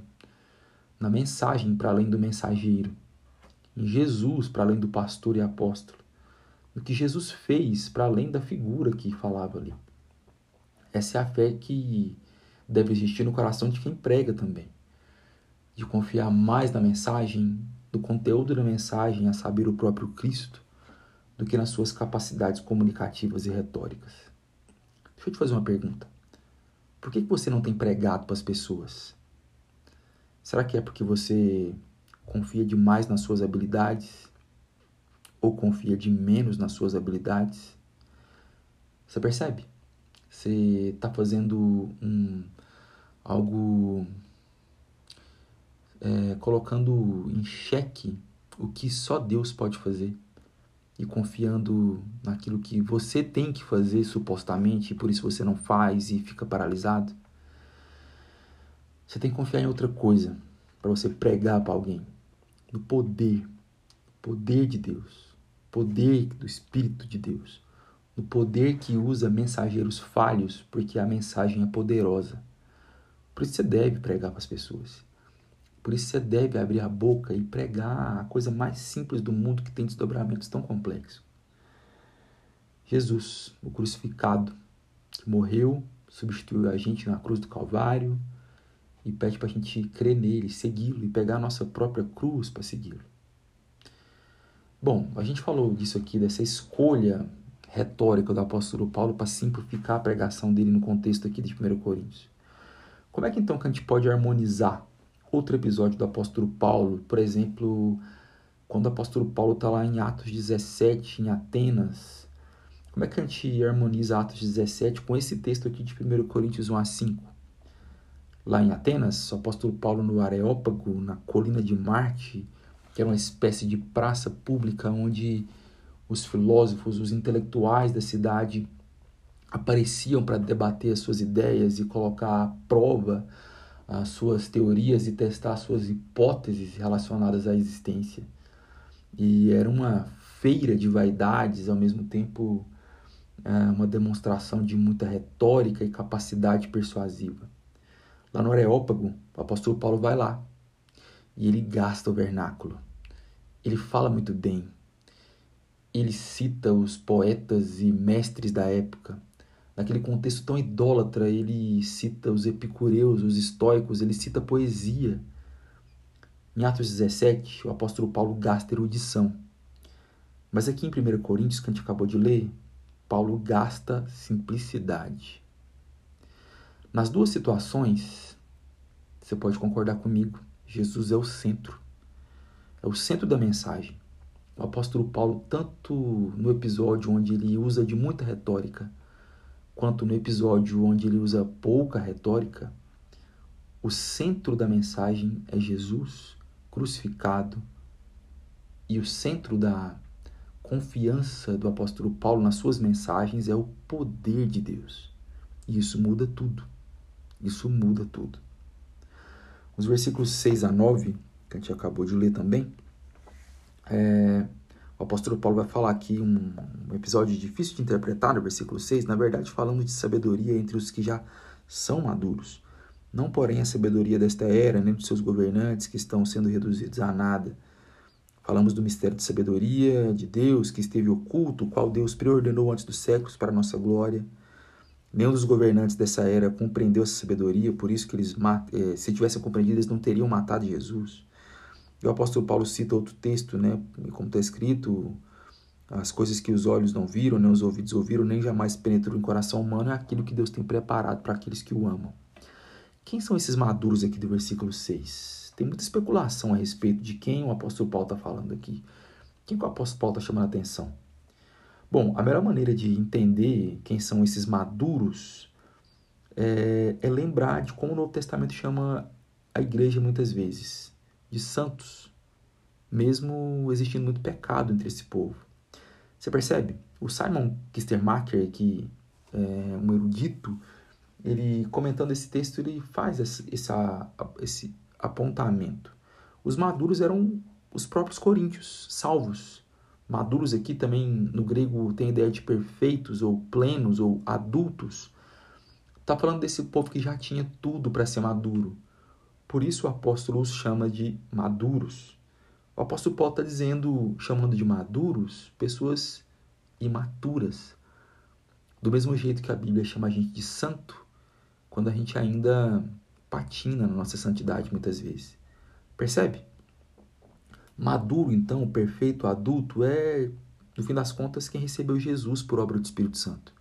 na 1.02 1.10
mensagem 1.10 1.76
para 1.76 1.90
além 1.90 2.08
do 2.08 2.20
mensageiro, 2.20 2.96
em 3.76 3.88
Jesus 3.88 4.48
para 4.48 4.62
além 4.62 4.80
do 4.80 4.88
pastor 4.88 5.36
e 5.36 5.42
apóstolo, 5.42 5.98
no 6.76 6.82
que 6.82 6.94
Jesus 6.94 7.32
fez 7.32 7.90
para 7.90 8.06
além 8.06 8.30
da 8.30 8.40
figura 8.40 8.92
que 8.92 9.12
falava 9.12 9.58
ali. 9.58 9.74
Essa 10.94 11.18
é 11.18 11.22
a 11.22 11.26
fé 11.26 11.54
que 11.54 12.16
deve 12.70 12.92
existir 12.92 13.24
no 13.24 13.34
coração 13.34 13.68
de 13.68 13.80
quem 13.80 13.96
prega 13.96 14.32
também, 14.32 14.70
de 15.76 15.86
confiar 15.88 16.30
mais 16.30 16.72
na 16.72 16.80
mensagem, 16.80 17.60
do 17.92 18.00
conteúdo 18.00 18.54
da 18.54 18.64
mensagem, 18.64 19.28
a 19.28 19.34
saber 19.34 19.68
o 19.68 19.74
próprio 19.74 20.10
Cristo, 20.10 20.62
do 21.36 21.46
que 21.46 21.58
nas 21.58 21.70
suas 21.70 21.92
capacidades 21.92 22.62
comunicativas 22.62 23.48
e 23.48 23.50
retóricas. 23.50 24.14
Deixa 25.16 25.30
eu 25.30 25.34
te 25.34 25.40
fazer 25.40 25.54
uma 25.54 25.64
pergunta. 25.64 26.08
Por 27.02 27.12
que 27.12 27.22
você 27.22 27.50
não 27.50 27.60
tem 27.60 27.74
pregado 27.74 28.26
para 28.26 28.34
as 28.34 28.42
pessoas? 28.44 29.20
Será 30.44 30.64
que 30.64 30.78
é 30.78 30.82
porque 30.82 31.04
você 31.04 31.74
confia 32.26 32.66
demais 32.66 33.08
nas 33.08 33.22
suas 33.22 33.42
habilidades? 33.42 34.30
Ou 35.40 35.56
confia 35.56 35.98
de 35.98 36.10
menos 36.10 36.58
nas 36.58 36.72
suas 36.72 36.96
habilidades? 36.96 37.76
Você 39.08 39.20
percebe? 39.20 39.66
Você 40.30 40.94
está 40.96 41.12
fazendo 41.12 41.94
um, 42.02 42.44
algo 43.24 44.08
é, 46.00 46.36
colocando 46.36 47.30
em 47.34 47.44
xeque 47.44 48.18
o 48.58 48.68
que 48.70 48.90
só 48.90 49.20
Deus 49.20 49.52
pode 49.52 49.78
fazer 49.78 50.16
e 50.98 51.06
confiando 51.06 52.04
naquilo 52.24 52.60
que 52.60 52.80
você 52.80 53.24
tem 53.24 53.52
que 53.52 53.64
fazer 53.64 54.04
supostamente, 54.04 54.94
e 54.94 54.96
por 54.96 55.10
isso 55.10 55.24
você 55.24 55.44
não 55.44 55.56
faz 55.56 56.12
e 56.12 56.20
fica 56.20 56.46
paralisado. 56.46 57.12
Você 59.12 59.20
tem 59.20 59.30
que 59.30 59.36
confiar 59.36 59.60
em 59.60 59.66
outra 59.66 59.90
coisa 59.90 60.38
para 60.82 60.90
você 60.90 61.10
pregar 61.10 61.62
para 61.62 61.74
alguém, 61.74 62.00
no 62.72 62.80
poder, 62.80 63.46
poder 64.22 64.66
de 64.66 64.78
Deus, 64.78 65.36
poder 65.70 66.28
do 66.28 66.46
Espírito 66.46 67.06
de 67.06 67.18
Deus, 67.18 67.62
no 68.16 68.24
poder 68.24 68.78
que 68.78 68.96
usa 68.96 69.30
mensageiros 69.30 70.00
falhos, 70.00 70.66
porque 70.72 70.98
a 70.98 71.06
mensagem 71.06 71.62
é 71.62 71.66
poderosa. 71.66 72.42
Por 73.36 73.44
isso 73.44 73.52
você 73.56 73.64
deve 73.64 74.00
pregar 74.00 74.32
para 74.32 74.38
as 74.38 74.46
pessoas. 74.46 75.04
Por 75.84 75.94
isso 75.94 76.06
você 76.06 76.20
deve 76.22 76.58
abrir 76.58 76.80
a 76.80 76.88
boca 76.88 77.34
e 77.34 77.42
pregar 77.42 78.18
a 78.18 78.24
coisa 78.24 78.50
mais 78.50 78.78
simples 78.78 79.20
do 79.20 79.34
mundo 79.34 79.62
que 79.62 79.72
tem 79.72 79.86
desdobramentos 79.86 80.48
tão 80.48 80.62
complexos. 80.62 81.22
Jesus, 82.86 83.54
o 83.62 83.70
crucificado, 83.70 84.56
que 85.10 85.30
morreu, 85.30 85.84
substituiu 86.08 86.70
a 86.70 86.78
gente 86.78 87.10
na 87.10 87.18
cruz 87.18 87.42
do 87.42 87.50
Calvário 87.50 88.18
e 89.06 89.12
pede 89.12 89.38
para 89.38 89.48
a 89.48 89.52
gente 89.52 89.82
crer 89.90 90.16
nele, 90.16 90.50
segui-lo 90.50 91.04
e 91.04 91.10
pegar 91.10 91.38
a 91.38 91.40
nossa 91.40 91.66
própria 91.66 92.04
cruz 92.16 92.50
para 92.50 92.64
segui-lo. 92.64 93.02
Bom, 94.82 95.08
a 95.16 95.24
gente 95.24 95.42
falou 95.42 95.74
disso 95.74 95.98
aqui, 95.98 96.18
dessa 96.18 96.42
escolha 96.42 97.26
retórica 97.70 98.34
do 98.34 98.40
apóstolo 98.40 98.88
Paulo 98.88 99.14
para 99.14 99.28
simplificar 99.28 99.98
a 99.98 100.00
pregação 100.00 100.54
dele 100.54 100.72
no 100.72 100.82
contexto 100.82 101.28
aqui 101.28 101.42
de 101.42 101.54
1 101.54 101.80
Coríntios. 101.80 102.30
Como 103.12 103.26
é 103.26 103.32
que 103.32 103.40
então 103.40 103.58
que 103.58 103.68
a 103.68 103.70
gente 103.70 103.84
pode 103.84 104.10
harmonizar 104.10 104.86
outro 105.32 105.56
episódio 105.56 105.98
do 105.98 106.04
apóstolo 106.04 106.48
Paulo, 106.48 107.00
por 107.08 107.20
exemplo, 107.20 108.00
quando 108.68 108.86
o 108.86 108.90
apóstolo 108.90 109.26
Paulo 109.26 109.54
está 109.54 109.70
lá 109.70 109.86
em 109.86 110.00
Atos 110.00 110.32
17, 110.32 111.22
em 111.22 111.30
Atenas, 111.30 112.28
como 112.92 113.06
é 113.06 113.08
que 113.08 113.20
a 113.20 113.26
gente 113.26 113.64
harmoniza 113.64 114.20
Atos 114.20 114.42
17 114.42 115.02
com 115.02 115.16
esse 115.16 115.38
texto 115.38 115.68
aqui 115.68 115.84
de 115.84 115.94
1 115.94 116.28
Coríntios 116.28 116.70
1 116.70 116.76
a 116.76 116.84
5? 116.84 117.31
Lá 118.46 118.62
em 118.62 118.72
Atenas, 118.72 119.32
o 119.32 119.36
apóstolo 119.36 119.74
Paulo 119.74 120.02
no 120.02 120.20
Areópago, 120.20 121.00
na 121.00 121.16
colina 121.26 121.62
de 121.62 121.76
Marte, 121.76 122.48
que 122.94 123.02
era 123.02 123.10
uma 123.10 123.16
espécie 123.16 123.66
de 123.66 123.78
praça 123.78 124.30
pública 124.30 124.90
onde 124.90 125.46
os 126.10 126.26
filósofos, 126.26 127.00
os 127.00 127.12
intelectuais 127.12 127.92
da 127.92 128.02
cidade 128.02 128.68
apareciam 129.50 130.24
para 130.24 130.38
debater 130.38 130.92
as 130.92 131.00
suas 131.00 131.22
ideias 131.22 131.80
e 131.80 131.86
colocar 131.86 132.44
à 132.44 132.48
prova 132.68 133.26
as 133.88 134.10
suas 134.10 134.48
teorias 134.48 135.06
e 135.06 135.12
testar 135.12 135.58
suas 135.58 135.90
hipóteses 135.90 136.78
relacionadas 136.78 137.46
à 137.46 137.54
existência. 137.54 138.24
E 139.18 139.52
era 139.52 139.70
uma 139.70 140.08
feira 140.40 140.76
de 140.76 140.88
vaidades, 140.88 141.68
ao 141.68 141.76
mesmo 141.76 142.06
tempo 142.06 142.66
é, 143.44 143.52
uma 143.52 143.86
demonstração 143.86 144.64
de 144.64 144.78
muita 144.78 145.06
retórica 145.06 145.84
e 145.84 145.90
capacidade 145.90 146.70
persuasiva. 146.70 147.51
Lá 148.34 148.42
no 148.42 148.52
Areópago, 148.52 149.14
o 149.36 149.42
apóstolo 149.42 149.78
Paulo 149.78 149.98
vai 149.98 150.16
lá 150.16 150.44
e 151.36 151.48
ele 151.48 151.62
gasta 151.62 152.10
o 152.10 152.14
vernáculo. 152.14 152.80
Ele 153.64 153.78
fala 153.78 154.10
muito 154.10 154.34
bem. 154.34 154.68
Ele 155.94 156.14
cita 156.14 156.74
os 156.74 156.98
poetas 156.98 157.82
e 157.82 157.92
mestres 157.92 158.52
da 158.52 158.66
época 158.66 159.22
naquele 159.76 160.00
contexto 160.00 160.46
tão 160.46 160.58
idólatra, 160.58 161.30
ele 161.30 161.82
cita 161.84 162.32
os 162.32 162.46
epicureus, 162.46 163.24
os 163.24 163.38
estoicos, 163.38 164.02
ele 164.02 164.14
cita 164.14 164.42
poesia. 164.42 165.20
Em 166.56 166.66
Atos 166.66 166.90
17, 166.90 167.68
o 167.68 167.72
apóstolo 167.72 168.12
Paulo 168.12 168.36
gasta 168.36 168.74
erudição. 168.74 169.34
Mas 170.52 170.68
aqui 170.68 170.86
em 170.86 170.90
1 170.90 171.22
Coríntios, 171.22 171.60
que 171.60 171.70
a 171.70 171.74
gente 171.74 171.82
acabou 171.82 172.06
de 172.06 172.18
ler, 172.18 172.52
Paulo 173.08 173.40
gasta 173.40 174.06
simplicidade. 174.10 175.41
Nas 176.94 177.08
duas 177.08 177.30
situações, 177.30 178.38
você 179.22 179.34
pode 179.34 179.58
concordar 179.58 179.96
comigo, 179.96 180.42
Jesus 180.68 181.10
é 181.10 181.16
o 181.16 181.24
centro. 181.24 181.80
É 182.84 182.88
o 182.88 182.94
centro 182.94 183.26
da 183.26 183.38
mensagem. 183.38 183.96
O 184.58 184.64
apóstolo 184.64 185.06
Paulo, 185.06 185.46
tanto 185.50 185.94
no 186.36 186.52
episódio 186.52 187.10
onde 187.14 187.34
ele 187.34 187.58
usa 187.58 187.86
de 187.86 187.96
muita 187.96 188.26
retórica, 188.26 188.92
quanto 189.74 190.06
no 190.06 190.14
episódio 190.14 190.84
onde 190.84 191.08
ele 191.08 191.16
usa 191.16 191.46
pouca 191.62 191.98
retórica, 191.98 192.74
o 193.82 193.90
centro 193.90 194.54
da 194.54 194.68
mensagem 194.68 195.42
é 195.48 195.58
Jesus 195.58 196.36
crucificado 196.70 197.62
e 198.90 199.00
o 199.00 199.06
centro 199.06 199.58
da 199.58 199.96
confiança 200.62 201.58
do 201.58 201.70
apóstolo 201.70 202.12
Paulo 202.12 202.42
nas 202.42 202.56
suas 202.56 202.78
mensagens 202.80 203.48
é 203.48 203.56
o 203.56 203.70
poder 203.88 204.46
de 204.46 204.60
Deus. 204.60 205.10
E 205.66 205.80
isso 205.80 205.98
muda 205.98 206.28
tudo. 206.28 206.70
Isso 207.44 207.70
muda 207.70 208.06
tudo. 208.06 208.40
Os 209.78 209.86
versículos 209.86 210.32
6 210.32 210.64
a 210.64 210.72
9, 210.72 211.16
que 211.50 211.58
a 211.58 211.60
gente 211.60 211.74
acabou 211.74 212.06
de 212.06 212.14
ler 212.14 212.32
também, 212.32 212.72
é, 213.90 214.46
o 215.00 215.04
apóstolo 215.04 215.38
Paulo 215.38 215.58
vai 215.58 215.68
falar 215.68 215.90
aqui 215.90 216.20
um, 216.20 216.54
um 216.90 216.96
episódio 216.96 217.36
difícil 217.36 217.76
de 217.76 217.82
interpretar, 217.82 218.36
no 218.36 218.42
versículo 218.42 218.80
6, 218.80 219.06
na 219.06 219.16
verdade 219.16 219.50
falando 219.50 219.84
de 219.84 219.92
sabedoria 219.92 220.54
entre 220.54 220.78
os 220.78 220.92
que 220.92 221.02
já 221.02 221.24
são 221.68 222.02
maduros. 222.02 222.62
Não, 223.12 223.30
porém, 223.30 223.60
a 223.60 223.66
sabedoria 223.66 224.18
desta 224.18 224.46
era, 224.46 224.80
nem 224.80 224.94
dos 224.94 225.06
seus 225.06 225.20
governantes 225.20 225.88
que 225.88 225.98
estão 225.98 226.26
sendo 226.26 226.48
reduzidos 226.48 227.00
a 227.00 227.12
nada. 227.12 227.58
Falamos 228.44 228.74
do 228.74 228.82
mistério 228.82 229.18
de 229.18 229.24
sabedoria 229.24 230.14
de 230.14 230.26
Deus 230.26 230.72
que 230.72 230.80
esteve 230.80 231.10
oculto, 231.10 231.68
qual 231.68 231.90
Deus 231.90 232.16
preordenou 232.16 232.72
antes 232.72 232.86
dos 232.86 233.00
séculos 233.00 233.36
para 233.36 233.52
nossa 233.52 233.78
glória. 233.78 234.24
Nenhum 235.14 235.32
dos 235.32 235.44
governantes 235.44 235.96
dessa 235.96 236.24
era 236.24 236.50
compreendeu 236.50 237.04
essa 237.04 237.14
sabedoria, 237.14 237.74
por 237.74 237.92
isso 237.92 238.08
que 238.08 238.16
eles, 238.16 238.36
eh, 238.72 238.96
se 238.96 239.12
tivessem 239.12 239.42
compreendido, 239.42 239.76
eles 239.76 239.88
não 239.88 240.00
teriam 240.00 240.28
matado 240.28 240.66
Jesus. 240.66 241.26
E 242.02 242.08
o 242.08 242.10
apóstolo 242.10 242.46
Paulo 242.46 242.66
cita 242.66 242.96
outro 242.96 243.14
texto, 243.16 243.58
né, 243.58 243.80
como 244.14 244.28
está 244.28 244.40
escrito, 244.40 245.16
as 245.90 246.12
coisas 246.12 246.40
que 246.40 246.54
os 246.54 246.66
olhos 246.66 246.94
não 246.94 247.06
viram, 247.06 247.38
nem 247.38 247.52
os 247.52 247.62
ouvidos 247.62 247.92
ouviram, 247.92 248.24
nem 248.24 248.42
jamais 248.42 248.78
penetrou 248.78 249.18
em 249.18 249.22
coração 249.22 249.60
humano, 249.60 249.92
é 249.92 249.94
aquilo 249.94 250.24
que 250.24 250.34
Deus 250.34 250.50
tem 250.50 250.64
preparado 250.64 251.22
para 251.22 251.34
aqueles 251.34 251.62
que 251.62 251.74
o 251.74 251.86
amam. 251.86 252.14
Quem 253.04 253.20
são 253.20 253.36
esses 253.36 253.56
maduros 253.56 254.04
aqui 254.04 254.18
do 254.18 254.30
versículo 254.30 254.72
6? 254.72 255.54
Tem 255.56 255.68
muita 255.68 255.84
especulação 255.84 256.54
a 256.54 256.58
respeito 256.58 257.02
de 257.02 257.16
quem 257.16 257.44
o 257.44 257.52
apóstolo 257.52 257.90
Paulo 257.90 258.06
está 258.06 258.16
falando 258.16 258.54
aqui. 258.54 258.84
Quem 259.46 259.58
que 259.58 259.64
o 259.64 259.68
apóstolo 259.68 260.00
Paulo 260.00 260.18
está 260.18 260.26
chamando 260.26 260.46
a 260.46 260.48
atenção? 260.48 260.94
Bom, 261.92 262.14
a 262.18 262.24
melhor 262.24 262.42
maneira 262.42 262.74
de 262.74 262.94
entender 262.94 263.82
quem 263.84 264.00
são 264.00 264.24
esses 264.24 264.46
maduros 264.46 265.52
é, 266.38 266.96
é 267.02 267.10
lembrar 267.10 267.62
de 267.62 267.74
como 267.74 267.92
o 267.92 267.96
Novo 267.96 268.14
Testamento 268.14 268.54
chama 268.54 269.12
a 269.54 269.62
igreja 269.62 270.00
muitas 270.00 270.32
vezes 270.32 270.96
de 271.30 271.38
santos, 271.38 272.10
mesmo 272.90 273.70
existindo 273.72 274.06
muito 274.06 274.22
pecado 274.22 274.72
entre 274.72 274.88
esse 274.88 275.04
povo. 275.04 275.36
Você 276.18 276.32
percebe? 276.32 276.78
O 277.00 277.10
Simon 277.10 277.58
Kistermacher, 277.74 278.50
que 278.52 278.90
é 279.34 279.38
um 279.38 279.94
erudito, 279.94 280.58
ele 281.24 281.66
comentando 281.72 282.12
esse 282.12 282.30
texto, 282.30 282.60
ele 282.60 282.80
faz 282.80 283.20
esse, 283.20 283.46
esse 284.40 284.76
apontamento. 284.98 285.96
Os 286.44 286.56
maduros 286.56 287.02
eram 287.02 287.42
os 287.72 287.86
próprios 287.86 288.18
coríntios, 288.18 288.88
salvos. 288.90 289.61
Maduros 290.12 290.54
aqui 290.54 290.76
também 290.76 291.08
no 291.08 291.42
grego 291.42 291.94
tem 291.94 292.08
a 292.08 292.10
ideia 292.10 292.30
de 292.30 292.42
perfeitos 292.42 293.22
ou 293.22 293.40
plenos 293.50 293.98
ou 293.98 294.22
adultos. 294.26 295.10
Está 296.02 296.18
falando 296.18 296.42
desse 296.42 296.64
povo 296.64 296.92
que 296.92 297.00
já 297.00 297.18
tinha 297.18 297.50
tudo 297.62 297.90
para 297.90 298.06
ser 298.06 298.20
maduro. 298.20 298.76
Por 299.48 299.64
isso 299.64 299.88
o 299.88 299.90
apóstolo 299.90 300.42
os 300.42 300.54
chama 300.54 300.90
de 300.90 301.18
maduros. 301.32 302.20
O 302.76 302.82
apóstolo 302.82 303.16
Paulo 303.16 303.32
está 303.32 303.42
dizendo, 303.42 304.14
chamando 304.20 304.54
de 304.54 304.66
maduros, 304.66 305.54
pessoas 305.58 306.26
imaturas. 306.78 307.74
Do 308.82 308.92
mesmo 308.92 309.16
jeito 309.16 309.42
que 309.42 309.50
a 309.50 309.56
Bíblia 309.56 309.86
chama 309.86 310.08
a 310.08 310.10
gente 310.10 310.34
de 310.34 310.42
santo, 310.42 311.06
quando 311.70 311.88
a 311.88 311.94
gente 311.94 312.18
ainda 312.18 312.84
patina 313.30 313.88
na 313.88 313.94
nossa 313.94 314.18
santidade 314.18 314.70
muitas 314.74 315.00
vezes. 315.00 315.38
Percebe? 315.96 316.42
Maduro, 317.78 318.32
então, 318.32 318.68
perfeito, 318.70 319.28
adulto, 319.28 319.84
é, 319.84 320.30
no 320.78 320.84
fim 320.84 320.94
das 320.94 321.12
contas, 321.12 321.50
quem 321.50 321.62
recebeu 321.62 322.00
Jesus 322.00 322.42
por 322.42 322.60
obra 322.60 322.80
do 322.80 322.86
Espírito 322.86 323.18
Santo. 323.18 323.54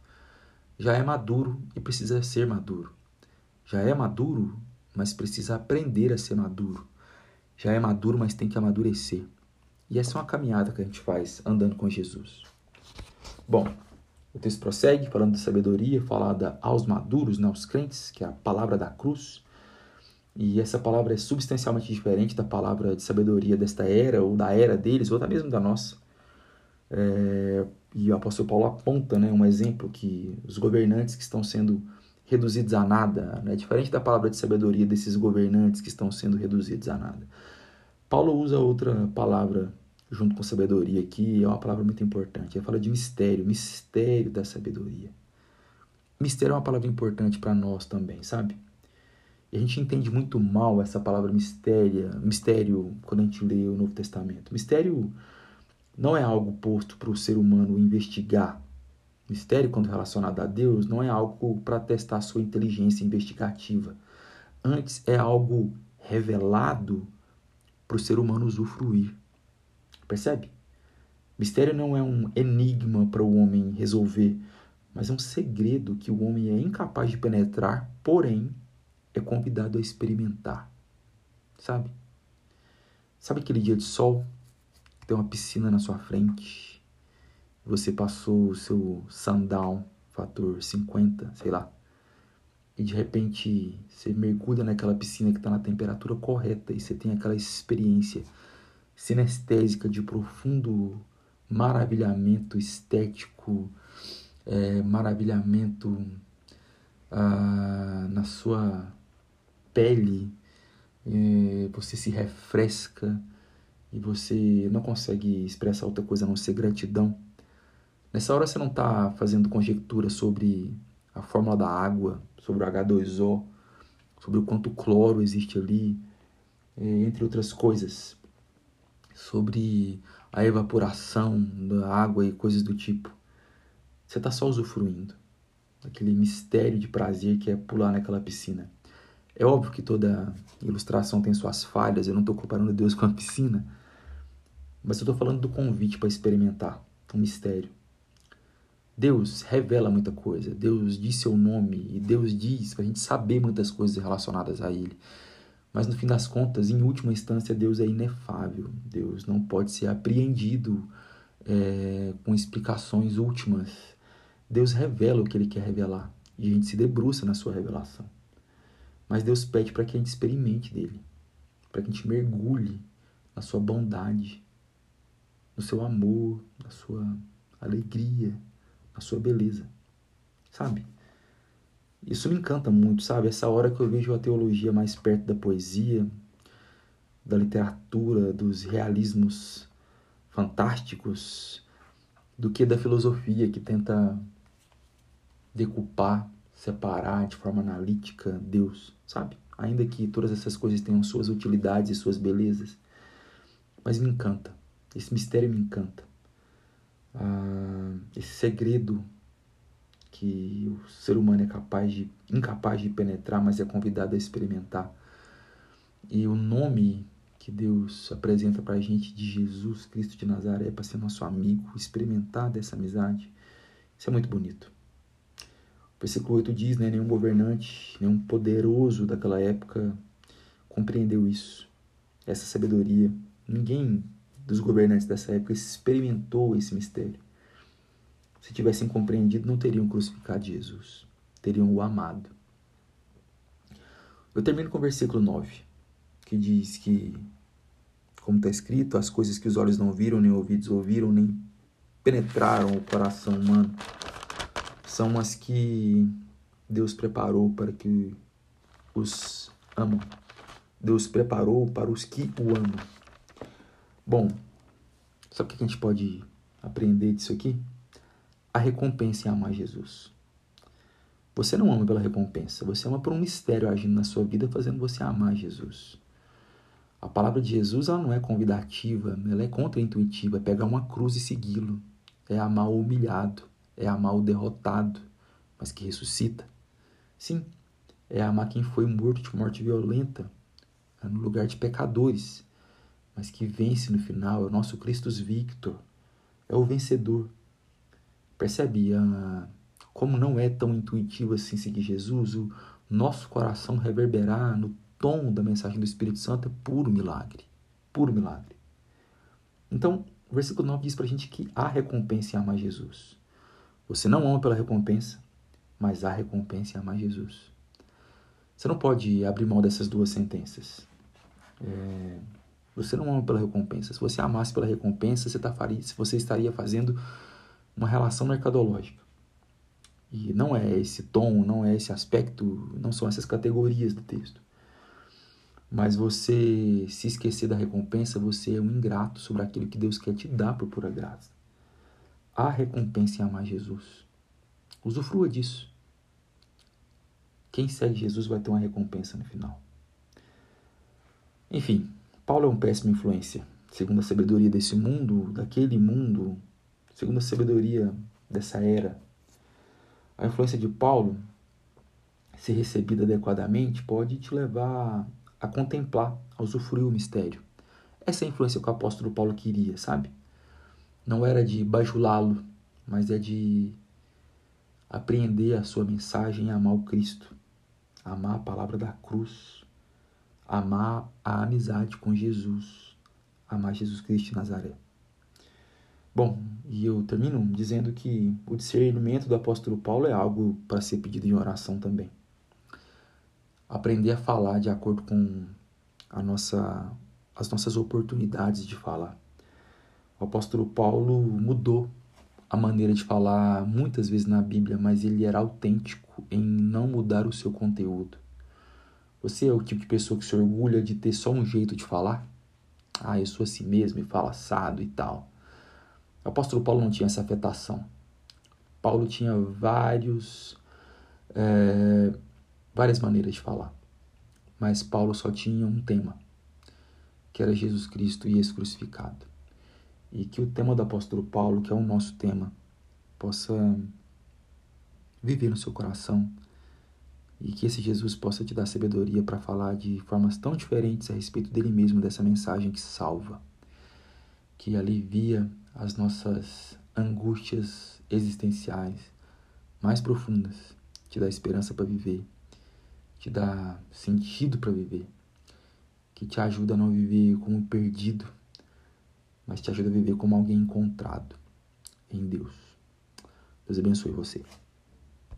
Já 0.79 0.95
é 0.95 1.02
maduro 1.02 1.61
e 1.76 1.81
precisa 1.81 2.23
ser 2.23 2.47
maduro. 2.47 2.93
Já 3.64 3.81
é 3.81 3.95
maduro, 3.95 4.59
mas 4.97 5.12
precisa 5.12 5.57
aprender 5.57 6.12
a 6.12 6.19
ser 6.19 6.35
maduro. 6.35 6.87
Já 7.57 7.73
é 7.73 7.79
maduro, 7.79 8.19
mas 8.19 8.35
tem 8.35 8.49
que 8.49 8.57
amadurecer. 8.57 9.23
E 9.90 9.99
essa 9.99 10.17
é 10.17 10.21
uma 10.21 10.26
caminhada 10.26 10.73
que 10.73 10.81
a 10.81 10.85
gente 10.85 11.00
faz 11.00 11.43
andando 11.45 11.76
com 11.76 11.88
Jesus. 11.90 12.43
Bom, 13.47 13.67
o 14.33 14.38
texto 14.38 14.61
prossegue 14.61 15.11
falando 15.11 15.33
de 15.33 15.40
sabedoria 15.40 16.00
falada 16.00 16.59
aos 16.62 16.87
maduros, 16.87 17.38
né, 17.38 17.49
aos 17.49 17.67
crentes, 17.67 18.11
que 18.11 18.23
é 18.23 18.29
a 18.29 18.33
palavra 18.33 18.79
da 18.79 18.88
cruz. 18.88 19.45
E 20.42 20.59
essa 20.59 20.78
palavra 20.78 21.12
é 21.12 21.18
substancialmente 21.18 21.92
diferente 21.92 22.35
da 22.35 22.42
palavra 22.42 22.97
de 22.97 23.02
sabedoria 23.02 23.59
desta 23.59 23.85
era, 23.85 24.23
ou 24.23 24.35
da 24.35 24.50
era 24.54 24.75
deles, 24.75 25.11
ou 25.11 25.18
até 25.18 25.26
mesmo 25.26 25.50
da 25.50 25.61
nossa. 25.61 25.99
É, 26.90 27.66
e 27.94 28.11
o 28.11 28.16
apóstolo 28.16 28.49
Paulo 28.49 28.64
aponta 28.64 29.18
né, 29.18 29.30
um 29.30 29.44
exemplo 29.44 29.90
que 29.90 30.35
os 30.49 30.56
governantes 30.56 31.14
que 31.14 31.23
estão 31.23 31.44
sendo 31.44 31.82
reduzidos 32.25 32.73
a 32.73 32.82
nada, 32.82 33.42
né, 33.44 33.54
diferente 33.54 33.90
da 33.90 34.00
palavra 34.00 34.30
de 34.30 34.37
sabedoria 34.38 34.87
desses 34.87 35.14
governantes 35.14 35.82
que 35.82 35.88
estão 35.90 36.11
sendo 36.11 36.38
reduzidos 36.38 36.88
a 36.88 36.97
nada. 36.97 37.28
Paulo 38.09 38.32
usa 38.32 38.59
outra 38.59 39.11
palavra 39.14 39.75
junto 40.11 40.35
com 40.35 40.42
sabedoria 40.42 41.02
aqui, 41.02 41.44
é 41.44 41.47
uma 41.47 41.59
palavra 41.59 41.85
muito 41.85 42.02
importante. 42.02 42.56
Ele 42.56 42.64
fala 42.64 42.80
de 42.80 42.88
mistério, 42.88 43.44
mistério 43.44 44.30
da 44.30 44.42
sabedoria. 44.42 45.11
Mistério 46.18 46.54
é 46.54 46.56
uma 46.56 46.62
palavra 46.62 46.88
importante 46.88 47.38
para 47.38 47.54
nós 47.54 47.85
também, 47.85 48.23
sabe? 48.23 48.56
E 49.52 49.57
a 49.57 49.61
gente 49.61 49.80
entende 49.80 50.11
muito 50.11 50.38
mal 50.38 50.80
essa 50.80 51.00
palavra 51.00 51.33
mistério, 51.33 52.11
mistério 52.21 52.97
quando 53.02 53.21
a 53.21 53.25
gente 53.25 53.45
lê 53.45 53.66
o 53.66 53.76
Novo 53.76 53.92
Testamento. 53.92 54.52
Mistério 54.52 55.12
não 55.99 56.16
é 56.16 56.23
algo 56.23 56.52
posto 56.52 56.97
para 56.97 57.11
o 57.11 57.16
ser 57.16 57.37
humano 57.37 57.78
investigar. 57.78 58.62
Mistério, 59.28 59.71
quando 59.71 59.88
relacionado 59.88 60.40
a 60.40 60.47
Deus, 60.47 60.87
não 60.87 61.02
é 61.02 61.09
algo 61.09 61.60
para 61.65 61.80
testar 61.80 62.21
sua 62.21 62.41
inteligência 62.41 63.04
investigativa. 63.04 63.95
Antes, 64.63 65.02
é 65.06 65.17
algo 65.17 65.73
revelado 65.99 67.06
para 67.86 67.97
o 67.97 68.00
ser 68.00 68.19
humano 68.19 68.47
usufruir. 68.47 69.15
Percebe? 70.06 70.50
Mistério 71.39 71.75
não 71.75 71.97
é 71.97 72.02
um 72.02 72.30
enigma 72.36 73.06
para 73.06 73.23
o 73.23 73.36
homem 73.36 73.71
resolver, 73.71 74.36
mas 74.95 75.10
é 75.10 75.13
um 75.13 75.19
segredo 75.19 75.97
que 75.97 76.10
o 76.10 76.23
homem 76.23 76.50
é 76.50 76.60
incapaz 76.60 77.10
de 77.10 77.17
penetrar, 77.17 77.91
porém 78.02 78.50
é 79.14 79.20
convidado 79.20 79.78
a 79.78 79.80
experimentar. 79.80 80.70
Sabe? 81.58 81.90
Sabe 83.18 83.40
aquele 83.40 83.60
dia 83.60 83.76
de 83.76 83.82
sol? 83.82 84.25
Tem 85.06 85.16
uma 85.16 85.28
piscina 85.28 85.70
na 85.70 85.78
sua 85.78 85.99
frente. 85.99 86.82
Você 87.64 87.92
passou 87.92 88.50
o 88.50 88.54
seu 88.54 89.04
sundown, 89.08 89.84
fator 90.10 90.62
50, 90.62 91.32
sei 91.34 91.50
lá. 91.50 91.70
E 92.76 92.82
de 92.82 92.94
repente 92.94 93.78
você 93.88 94.12
mergulha 94.12 94.64
naquela 94.64 94.94
piscina 94.94 95.30
que 95.32 95.38
está 95.38 95.50
na 95.50 95.58
temperatura 95.58 96.14
correta 96.14 96.73
e 96.73 96.80
você 96.80 96.94
tem 96.94 97.12
aquela 97.12 97.34
experiência 97.34 98.23
sinestésica 98.96 99.88
de 99.88 100.00
profundo 100.02 101.00
maravilhamento 101.49 102.56
estético, 102.56 103.70
é, 104.46 104.80
maravilhamento 104.82 106.06
ah, 107.10 108.06
na 108.10 108.25
sua 108.25 108.92
pele, 109.73 110.33
é, 111.06 111.69
você 111.73 111.97
se 111.97 112.11
refresca 112.11 113.21
e 113.93 113.99
você 113.99 114.69
não 114.71 114.80
consegue 114.80 115.45
expressar 115.45 115.87
outra 115.87 116.04
coisa 116.04 116.25
a 116.25 116.28
não 116.28 116.37
ser 116.37 116.52
gratidão. 116.52 117.17
Nessa 118.13 118.35
hora 118.35 118.47
você 118.47 118.59
não 118.59 118.67
está 118.67 119.11
fazendo 119.13 119.49
conjectura 119.49 120.11
sobre 120.11 120.76
a 121.15 121.23
fórmula 121.23 121.56
da 121.56 121.69
água, 121.69 122.23
sobre 122.39 122.65
o 122.65 122.67
H2O, 122.67 123.45
sobre 124.21 124.39
o 124.39 124.43
quanto 124.43 124.71
cloro 124.71 125.23
existe 125.23 125.59
ali, 125.59 125.99
é, 126.76 126.85
entre 126.85 127.25
outras 127.25 127.52
coisas 127.52 128.17
sobre 129.21 130.00
a 130.33 130.45
evaporação 130.45 131.41
da 131.69 131.95
água 131.95 132.25
e 132.25 132.33
coisas 132.33 132.63
do 132.63 132.75
tipo. 132.75 133.15
Você 134.06 134.19
está 134.19 134.30
só 134.30 134.49
usufruindo 134.49 135.15
daquele 135.83 136.13
mistério 136.13 136.78
de 136.78 136.89
prazer 136.89 137.39
que 137.39 137.50
é 137.50 137.56
pular 137.56 137.93
naquela 137.93 138.21
piscina. 138.21 138.71
É 139.41 139.47
óbvio 139.47 139.73
que 139.73 139.81
toda 139.81 140.35
ilustração 140.61 141.23
tem 141.23 141.33
suas 141.33 141.65
falhas, 141.65 142.07
eu 142.07 142.13
não 142.13 142.21
estou 142.21 142.35
comparando 142.35 142.75
Deus 142.75 142.93
com 142.93 143.07
a 143.07 143.09
piscina, 143.09 143.65
mas 144.85 144.99
eu 144.99 145.05
estou 145.05 145.15
falando 145.15 145.41
do 145.41 145.49
convite 145.49 145.97
para 145.97 146.09
experimentar 146.09 146.85
um 147.15 147.17
mistério. 147.17 147.71
Deus 148.95 149.41
revela 149.41 149.89
muita 149.89 150.13
coisa, 150.13 150.55
Deus 150.55 151.00
diz 151.00 151.17
seu 151.17 151.39
nome 151.39 151.89
e 151.91 151.99
Deus 151.99 152.39
diz 152.39 152.75
para 152.75 152.85
a 152.85 152.87
gente 152.87 153.00
saber 153.00 153.41
muitas 153.41 153.71
coisas 153.71 153.97
relacionadas 153.97 154.61
a 154.61 154.71
Ele. 154.71 154.95
Mas 155.73 155.87
no 155.87 155.95
fim 155.95 156.07
das 156.07 156.26
contas, 156.26 156.69
em 156.69 156.83
última 156.83 157.11
instância, 157.11 157.55
Deus 157.55 157.81
é 157.81 157.87
inefável. 157.87 158.69
Deus 158.85 159.25
não 159.25 159.41
pode 159.41 159.71
ser 159.71 159.87
apreendido 159.87 160.87
é, 161.47 162.13
com 162.25 162.35
explicações 162.35 163.17
últimas. 163.17 163.71
Deus 164.50 164.75
revela 164.75 165.23
o 165.23 165.25
que 165.25 165.39
Ele 165.39 165.47
quer 165.47 165.65
revelar 165.65 166.13
e 166.39 166.47
a 166.47 166.53
gente 166.53 166.67
se 166.67 166.76
debruça 166.76 167.25
na 167.25 167.33
sua 167.33 167.55
revelação. 167.55 168.05
Mas 169.10 169.25
Deus 169.25 169.44
pede 169.44 169.73
para 169.73 169.84
que 169.84 169.96
a 169.96 169.99
gente 169.99 170.06
experimente 170.06 170.73
dele, 170.73 171.02
para 171.73 171.82
que 171.82 171.90
a 171.90 171.92
gente 171.92 172.06
mergulhe 172.06 172.80
na 173.34 173.42
sua 173.42 173.58
bondade, 173.58 174.40
no 175.56 175.62
seu 175.64 175.84
amor, 175.84 176.40
na 176.62 176.70
sua 176.70 177.18
alegria, 177.60 178.32
na 178.94 179.00
sua 179.00 179.18
beleza. 179.18 179.68
Sabe? 180.52 180.86
Isso 182.06 182.28
me 182.28 182.36
encanta 182.36 182.70
muito, 182.70 183.02
sabe? 183.02 183.26
Essa 183.26 183.49
hora 183.49 183.68
que 183.68 183.80
eu 183.80 183.90
vejo 183.90 184.14
a 184.14 184.18
teologia 184.18 184.73
mais 184.73 184.94
perto 184.94 185.25
da 185.25 185.34
poesia, 185.34 186.06
da 187.26 187.36
literatura, 187.36 188.32
dos 188.32 188.62
realismos 188.62 189.68
fantásticos, 190.30 191.66
do 192.38 192.49
que 192.49 192.64
da 192.64 192.78
filosofia 192.78 193.50
que 193.50 193.58
tenta 193.58 194.16
decupar, 195.52 196.30
separar 196.60 197.26
de 197.26 197.36
forma 197.36 197.62
analítica 197.62 198.38
Deus, 198.42 198.94
sabe? 199.06 199.34
Ainda 199.56 199.82
que 199.86 200.06
todas 200.06 200.30
essas 200.30 200.58
coisas 200.58 200.82
tenham 200.82 201.02
suas 201.02 201.30
utilidades 201.30 201.90
e 201.90 201.94
suas 201.94 202.18
belezas, 202.18 202.76
mas 203.82 203.99
me 203.99 204.10
encanta. 204.10 204.54
Esse 204.94 205.10
mistério 205.10 205.49
me 205.49 205.58
encanta. 205.58 206.04
Ah, 207.14 207.94
esse 208.14 208.28
segredo 208.34 209.02
que 210.10 210.70
o 210.70 210.86
ser 210.90 211.16
humano 211.16 211.42
é 211.42 211.46
capaz 211.46 211.94
de, 211.94 212.10
incapaz 212.30 212.82
de 212.82 212.90
penetrar, 212.90 213.42
mas 213.42 213.58
é 213.58 213.64
convidado 213.64 214.14
a 214.14 214.18
experimentar. 214.18 214.94
E 216.10 216.26
o 216.26 216.34
nome 216.34 217.06
que 217.38 217.50
Deus 217.50 218.12
apresenta 218.12 218.60
para 218.60 218.75
a 218.75 218.80
gente 218.82 219.14
de 219.14 219.25
Jesus 219.25 219.86
Cristo 219.86 220.14
de 220.14 220.26
Nazaré 220.26 220.70
para 220.70 220.84
ser 220.84 220.99
nosso 220.99 221.25
amigo, 221.25 221.73
experimentar 221.75 222.50
dessa 222.50 222.76
amizade, 222.76 223.32
isso 223.96 224.10
é 224.10 224.12
muito 224.12 224.28
bonito. 224.28 224.70
Versículo 226.00 226.36
8 226.36 226.52
diz, 226.54 226.78
né, 226.78 226.89
nenhum 226.89 227.06
governante, 227.06 227.97
nenhum 228.00 228.19
poderoso 228.19 229.06
daquela 229.06 229.39
época 229.39 229.95
compreendeu 230.67 231.28
isso, 231.28 231.69
essa 232.26 232.47
sabedoria. 232.47 233.13
Ninguém 233.47 234.02
dos 234.47 234.60
governantes 234.60 235.06
dessa 235.06 235.32
época 235.32 235.52
experimentou 235.52 236.56
esse 236.56 236.75
mistério. 236.75 237.21
se 238.41 238.54
tivessem 238.54 238.89
compreendido, 238.89 239.47
não 239.47 239.58
teriam 239.58 239.86
crucificado 239.86 240.43
Jesus, 240.47 241.06
teriam 241.43 241.71
o 241.71 241.82
amado. 241.82 242.30
Eu 244.34 244.41
termino 244.41 244.71
com 244.71 244.78
o 244.78 244.80
versículo 244.80 245.21
9, 245.21 245.60
que 246.25 246.39
diz 246.39 246.78
que, 246.78 247.15
como 248.23 248.39
está 248.39 248.49
escrito, 248.49 248.97
as 248.97 249.10
coisas 249.10 249.39
que 249.39 249.47
os 249.47 249.58
olhos 249.58 249.76
não 249.76 249.93
viram, 249.93 250.23
nem 250.23 250.30
ouvidos 250.30 250.69
ouviram, 250.69 251.13
nem 251.13 251.39
penetraram 252.02 252.73
o 252.73 252.80
coração 252.80 253.39
humano, 253.39 253.75
são 254.91 255.17
as 255.21 255.37
que 255.37 256.05
Deus 256.69 256.93
preparou 256.93 257.49
para 257.50 257.71
que 257.71 258.13
os 258.93 259.49
amam. 259.76 260.00
Deus 260.81 261.07
preparou 261.07 261.65
para 261.69 261.89
os 261.89 262.05
que 262.05 262.23
o 262.41 262.50
amam. 262.50 262.75
Bom, 264.05 264.29
sabe 265.31 265.55
o 265.55 265.57
que 265.57 265.63
a 265.63 265.67
gente 265.67 265.79
pode 265.79 266.25
aprender 266.61 267.13
disso 267.13 267.33
aqui? 267.33 267.57
A 268.53 268.59
recompensa 268.59 269.29
em 269.29 269.31
amar 269.31 269.53
Jesus. 269.53 270.13
Você 271.37 271.57
não 271.57 271.73
ama 271.73 271.87
pela 271.87 272.00
recompensa, 272.00 272.65
você 272.65 272.89
ama 272.89 272.99
por 272.99 273.13
um 273.13 273.19
mistério 273.21 273.69
agindo 273.69 273.95
na 273.95 274.03
sua 274.03 274.25
vida, 274.25 274.49
fazendo 274.49 274.81
você 274.81 275.05
amar 275.05 275.37
Jesus. 275.37 276.00
A 277.00 277.09
palavra 277.09 277.41
de 277.41 277.50
Jesus 277.50 277.89
ela 277.89 278.03
não 278.03 278.13
é 278.13 278.19
convidativa, 278.19 279.17
ela 279.31 279.45
é 279.45 279.49
contraintuitiva, 279.49 280.39
é 280.39 280.41
pegar 280.41 280.65
uma 280.65 280.87
cruz 280.87 281.15
e 281.15 281.21
segui-lo. 281.21 281.81
É 282.29 282.39
amar 282.39 282.69
o 282.69 282.81
humilhado, 282.81 283.50
é 283.80 283.88
amar 283.88 284.14
o 284.14 284.23
derrotado, 284.23 285.00
mas 285.58 285.73
que 285.73 285.84
ressuscita. 285.84 286.47
Sim, 287.19 287.45
é 288.08 288.23
amar 288.23 288.49
quem 288.49 288.62
foi 288.62 288.86
morto 288.86 289.23
de 289.23 289.36
morte 289.36 289.62
violenta, 289.62 290.30
é 291.02 291.08
no 291.08 291.21
lugar 291.21 291.47
de 291.47 291.56
pecadores, 291.56 292.45
mas 293.16 293.30
que 293.30 293.47
vence 293.47 293.90
no 293.90 293.99
final, 293.99 294.43
é 294.43 294.47
o 294.47 294.50
nosso 294.50 294.76
Cristo 294.76 295.10
Victor, 295.10 295.76
é 296.49 296.54
o 296.54 296.64
vencedor. 296.64 297.28
Percebe 298.38 298.95
a, 298.95 299.49
como 299.93 300.16
não 300.16 300.38
é 300.38 300.49
tão 300.49 300.75
intuitivo 300.75 301.34
assim 301.34 301.56
seguir 301.56 301.82
Jesus? 301.82 302.34
O 302.34 302.50
nosso 302.88 303.28
coração 303.28 303.76
reverberar 303.76 304.56
no 304.58 304.75
tom 304.99 305.32
da 305.32 305.43
mensagem 305.43 305.78
do 305.78 305.84
Espírito 305.84 306.19
Santo 306.19 306.49
é 306.49 306.52
puro 306.64 306.90
milagre. 306.90 307.45
Puro 307.93 308.12
milagre. 308.12 308.56
Então, 309.71 310.04
o 310.30 310.34
versículo 310.34 310.66
9 310.69 310.82
diz 310.82 310.95
para 310.95 311.04
a 311.04 311.08
gente 311.08 311.28
que 311.28 311.50
há 311.54 311.69
recompensa 311.69 312.36
em 312.36 312.40
amar 312.40 312.56
Jesus. 312.56 313.20
Você 313.91 314.09
não 314.09 314.25
ama 314.25 314.41
pela 314.41 314.55
recompensa, 314.55 315.19
mas 315.76 316.05
há 316.05 316.13
recompensa 316.13 316.79
em 316.79 316.81
amar 316.81 316.97
Jesus. 316.97 317.50
Você 318.57 318.69
não 318.69 318.79
pode 318.79 319.25
abrir 319.25 319.45
mão 319.45 319.61
dessas 319.61 319.89
duas 319.89 320.11
sentenças. 320.11 320.87
É, 321.61 322.19
você 322.76 322.97
não 322.97 323.13
ama 323.13 323.21
pela 323.21 323.41
recompensa. 323.41 323.93
Se 323.93 323.99
você 323.99 324.21
amasse 324.21 324.55
pela 324.55 324.65
recompensa, 324.65 325.29
você, 325.29 325.41
tá, 325.41 325.53
você 325.97 326.17
estaria 326.17 326.53
fazendo 326.53 326.97
uma 327.76 327.89
relação 327.89 328.29
mercadológica. 328.29 329.03
E 330.13 330.33
não 330.35 330.55
é 330.55 330.79
esse 330.79 331.03
tom, 331.03 331.45
não 331.45 331.65
é 331.65 331.75
esse 331.75 331.93
aspecto, 331.93 332.73
não 332.81 332.93
são 332.93 333.09
essas 333.09 333.25
categorias 333.25 333.93
do 333.93 334.03
texto. 334.03 334.41
Mas 335.69 335.97
você 335.97 336.87
se 336.89 337.09
esquecer 337.09 337.49
da 337.49 337.57
recompensa, 337.57 338.21
você 338.21 338.55
é 338.55 338.61
um 338.61 338.67
ingrato 338.67 339.19
sobre 339.19 339.43
aquilo 339.43 339.67
que 339.67 339.79
Deus 339.79 339.99
quer 339.99 340.15
te 340.15 340.29
dar 340.29 340.53
por 340.53 340.69
pura 340.69 340.89
graça. 340.89 341.40
Há 342.41 342.49
recompensa 342.49 343.21
em 343.21 343.26
amar 343.26 343.45
Jesus. 343.45 344.07
Usufrua 344.83 345.29
disso. 345.29 345.71
Quem 347.53 347.69
segue 347.69 347.97
Jesus 347.97 348.26
vai 348.26 348.41
ter 348.41 348.49
uma 348.49 348.59
recompensa 348.59 349.19
no 349.19 349.26
final. 349.26 349.61
Enfim, 351.50 351.87
Paulo 352.25 352.47
é 352.47 352.49
um 352.49 352.57
péssima 352.57 352.93
influência, 352.93 353.47
segundo 353.71 353.99
a 353.99 354.03
sabedoria 354.03 354.49
desse 354.49 354.75
mundo, 354.75 355.31
daquele 355.33 355.76
mundo, 355.76 356.39
segundo 356.95 357.19
a 357.19 357.21
sabedoria 357.21 357.95
dessa 358.31 358.57
era. 358.65 358.99
A 360.17 360.26
influência 360.26 360.57
de 360.57 360.67
Paulo, 360.67 361.19
se 362.39 362.53
recebida 362.53 363.03
adequadamente, 363.03 363.83
pode 363.83 364.17
te 364.17 364.35
levar 364.35 365.07
a 365.39 365.47
contemplar, 365.47 366.17
a 366.39 366.43
usufruir 366.43 366.87
o 366.87 366.91
mistério. 366.91 367.43
Essa 368.07 368.25
é 368.25 368.29
a 368.29 368.31
influência 368.31 368.63
que 368.63 368.67
o 368.67 368.73
apóstolo 368.73 369.11
Paulo 369.11 369.35
queria, 369.35 369.76
sabe? 369.76 370.11
Não 371.06 371.25
era 371.25 371.45
de 371.45 371.65
bajulá-lo, 371.65 372.45
mas 372.86 373.10
é 373.10 373.19
de 373.19 373.75
apreender 374.89 375.56
a 375.56 375.63
sua 375.63 375.84
mensagem 375.84 376.47
e 376.47 376.50
amar 376.50 376.75
o 376.75 376.82
Cristo, 376.82 377.34
amar 378.04 378.36
a 378.36 378.41
palavra 378.41 378.76
da 378.76 378.93
cruz, 378.93 379.65
amar 380.47 381.08
a 381.25 381.43
amizade 381.43 381.97
com 381.97 382.15
Jesus, 382.15 382.97
amar 383.49 383.75
Jesus 383.75 384.00
Cristo 384.00 384.30
de 384.30 384.36
Nazaré. 384.36 384.75
Bom, 386.13 386.43
e 386.69 386.84
eu 386.84 387.04
termino 387.04 387.41
dizendo 387.54 387.93
que 387.93 388.36
o 388.47 388.56
discernimento 388.56 389.28
do 389.28 389.34
apóstolo 389.34 389.78
Paulo 389.78 390.06
é 390.06 390.13
algo 390.13 390.58
para 390.67 390.80
ser 390.80 390.97
pedido 390.99 391.26
em 391.26 391.34
oração 391.34 391.78
também. 391.78 392.10
Aprender 393.69 394.10
a 394.10 394.17
falar 394.17 394.58
de 394.58 394.69
acordo 394.69 395.02
com 395.02 395.47
a 396.10 396.21
nossa, 396.21 396.91
as 397.34 397.49
nossas 397.49 397.76
oportunidades 397.76 398.67
de 398.67 398.75
falar. 398.75 399.17
O 400.21 400.25
apóstolo 400.25 400.67
Paulo 400.67 401.23
mudou 401.23 401.89
a 402.49 402.54
maneira 402.54 402.93
de 402.93 403.02
falar 403.02 403.67
muitas 403.67 404.11
vezes 404.11 404.26
na 404.26 404.43
Bíblia, 404.43 404.76
mas 404.76 405.02
ele 405.02 405.25
era 405.25 405.39
autêntico 405.39 406.23
em 406.30 406.39
não 406.39 406.87
mudar 406.87 407.26
o 407.26 407.33
seu 407.33 407.50
conteúdo. 407.50 408.19
Você 409.23 409.47
é 409.47 409.52
o 409.52 409.63
tipo 409.63 409.80
de 409.80 409.87
pessoa 409.87 410.21
que 410.21 410.26
se 410.26 410.37
orgulha 410.37 410.83
de 410.83 410.95
ter 410.95 411.15
só 411.15 411.30
um 411.30 411.45
jeito 411.45 411.75
de 411.75 411.85
falar? 411.85 412.26
Ah, 413.02 413.19
eu 413.19 413.25
sou 413.25 413.45
assim 413.45 413.65
mesmo 413.65 413.99
e 413.99 414.04
falo 414.04 414.28
assado 414.28 414.83
e 414.83 414.89
tal. 414.89 415.30
O 416.23 416.28
apóstolo 416.28 416.63
Paulo 416.63 416.83
não 416.83 416.91
tinha 416.91 417.06
essa 417.06 417.23
afetação. 417.23 417.83
Paulo 418.83 419.06
tinha 419.06 419.35
vários, 419.35 420.54
é, 421.35 422.13
várias 422.75 423.00
maneiras 423.00 423.35
de 423.35 423.41
falar. 423.41 423.73
Mas 424.59 424.83
Paulo 424.83 425.15
só 425.15 425.30
tinha 425.30 425.67
um 425.67 425.80
tema, 425.80 426.19
que 427.33 427.43
era 427.43 427.54
Jesus 427.54 427.87
Cristo 427.87 428.28
e 428.28 428.39
esse 428.39 428.52
crucificado. 428.52 429.29
E 430.12 430.25
que 430.25 430.40
o 430.40 430.46
tema 430.46 430.75
do 430.75 430.82
apóstolo 430.82 431.23
Paulo, 431.23 431.62
que 431.62 431.73
é 431.73 431.75
o 431.75 431.80
nosso 431.80 432.14
tema, 432.14 432.52
possa 433.18 433.78
viver 435.23 435.49
no 435.49 435.56
seu 435.56 435.73
coração. 435.73 436.28
E 437.40 437.52
que 437.52 437.66
esse 437.66 437.80
Jesus 437.80 438.14
possa 438.14 438.44
te 438.44 438.52
dar 438.52 438.66
sabedoria 438.66 439.23
para 439.23 439.38
falar 439.38 439.75
de 439.75 440.00
formas 440.00 440.36
tão 440.36 440.56
diferentes 440.56 441.10
a 441.10 441.14
respeito 441.14 441.50
dele 441.50 441.70
mesmo, 441.70 442.00
dessa 442.00 442.23
mensagem 442.23 442.70
que 442.70 442.80
salva, 442.80 443.40
que 444.58 444.76
alivia 444.76 445.50
as 445.75 445.96
nossas 445.96 446.78
angústias 446.96 448.00
existenciais 448.10 448.99
mais 449.80 450.00
profundas, 450.00 450.54
te 451.08 451.18
dá 451.18 451.28
esperança 451.28 451.73
para 451.73 451.86
viver, 451.86 452.23
te 453.18 453.30
dá 453.30 453.78
sentido 453.90 454.58
para 454.58 454.70
viver, 454.70 455.06
que 456.14 456.26
te 456.26 456.40
ajuda 456.40 456.75
a 456.75 456.76
não 456.76 456.90
viver 456.90 457.38
como 457.38 457.66
perdido, 457.66 458.26
mas 459.50 459.60
te 459.60 459.69
ajuda 459.69 459.89
a 459.89 459.93
viver 459.93 460.15
como 460.15 460.36
alguém 460.36 460.58
encontrado 460.58 461.34
em 462.08 462.25
Deus. 462.25 462.54
Deus 463.67 463.80
abençoe 463.80 464.13
você. 464.13 464.45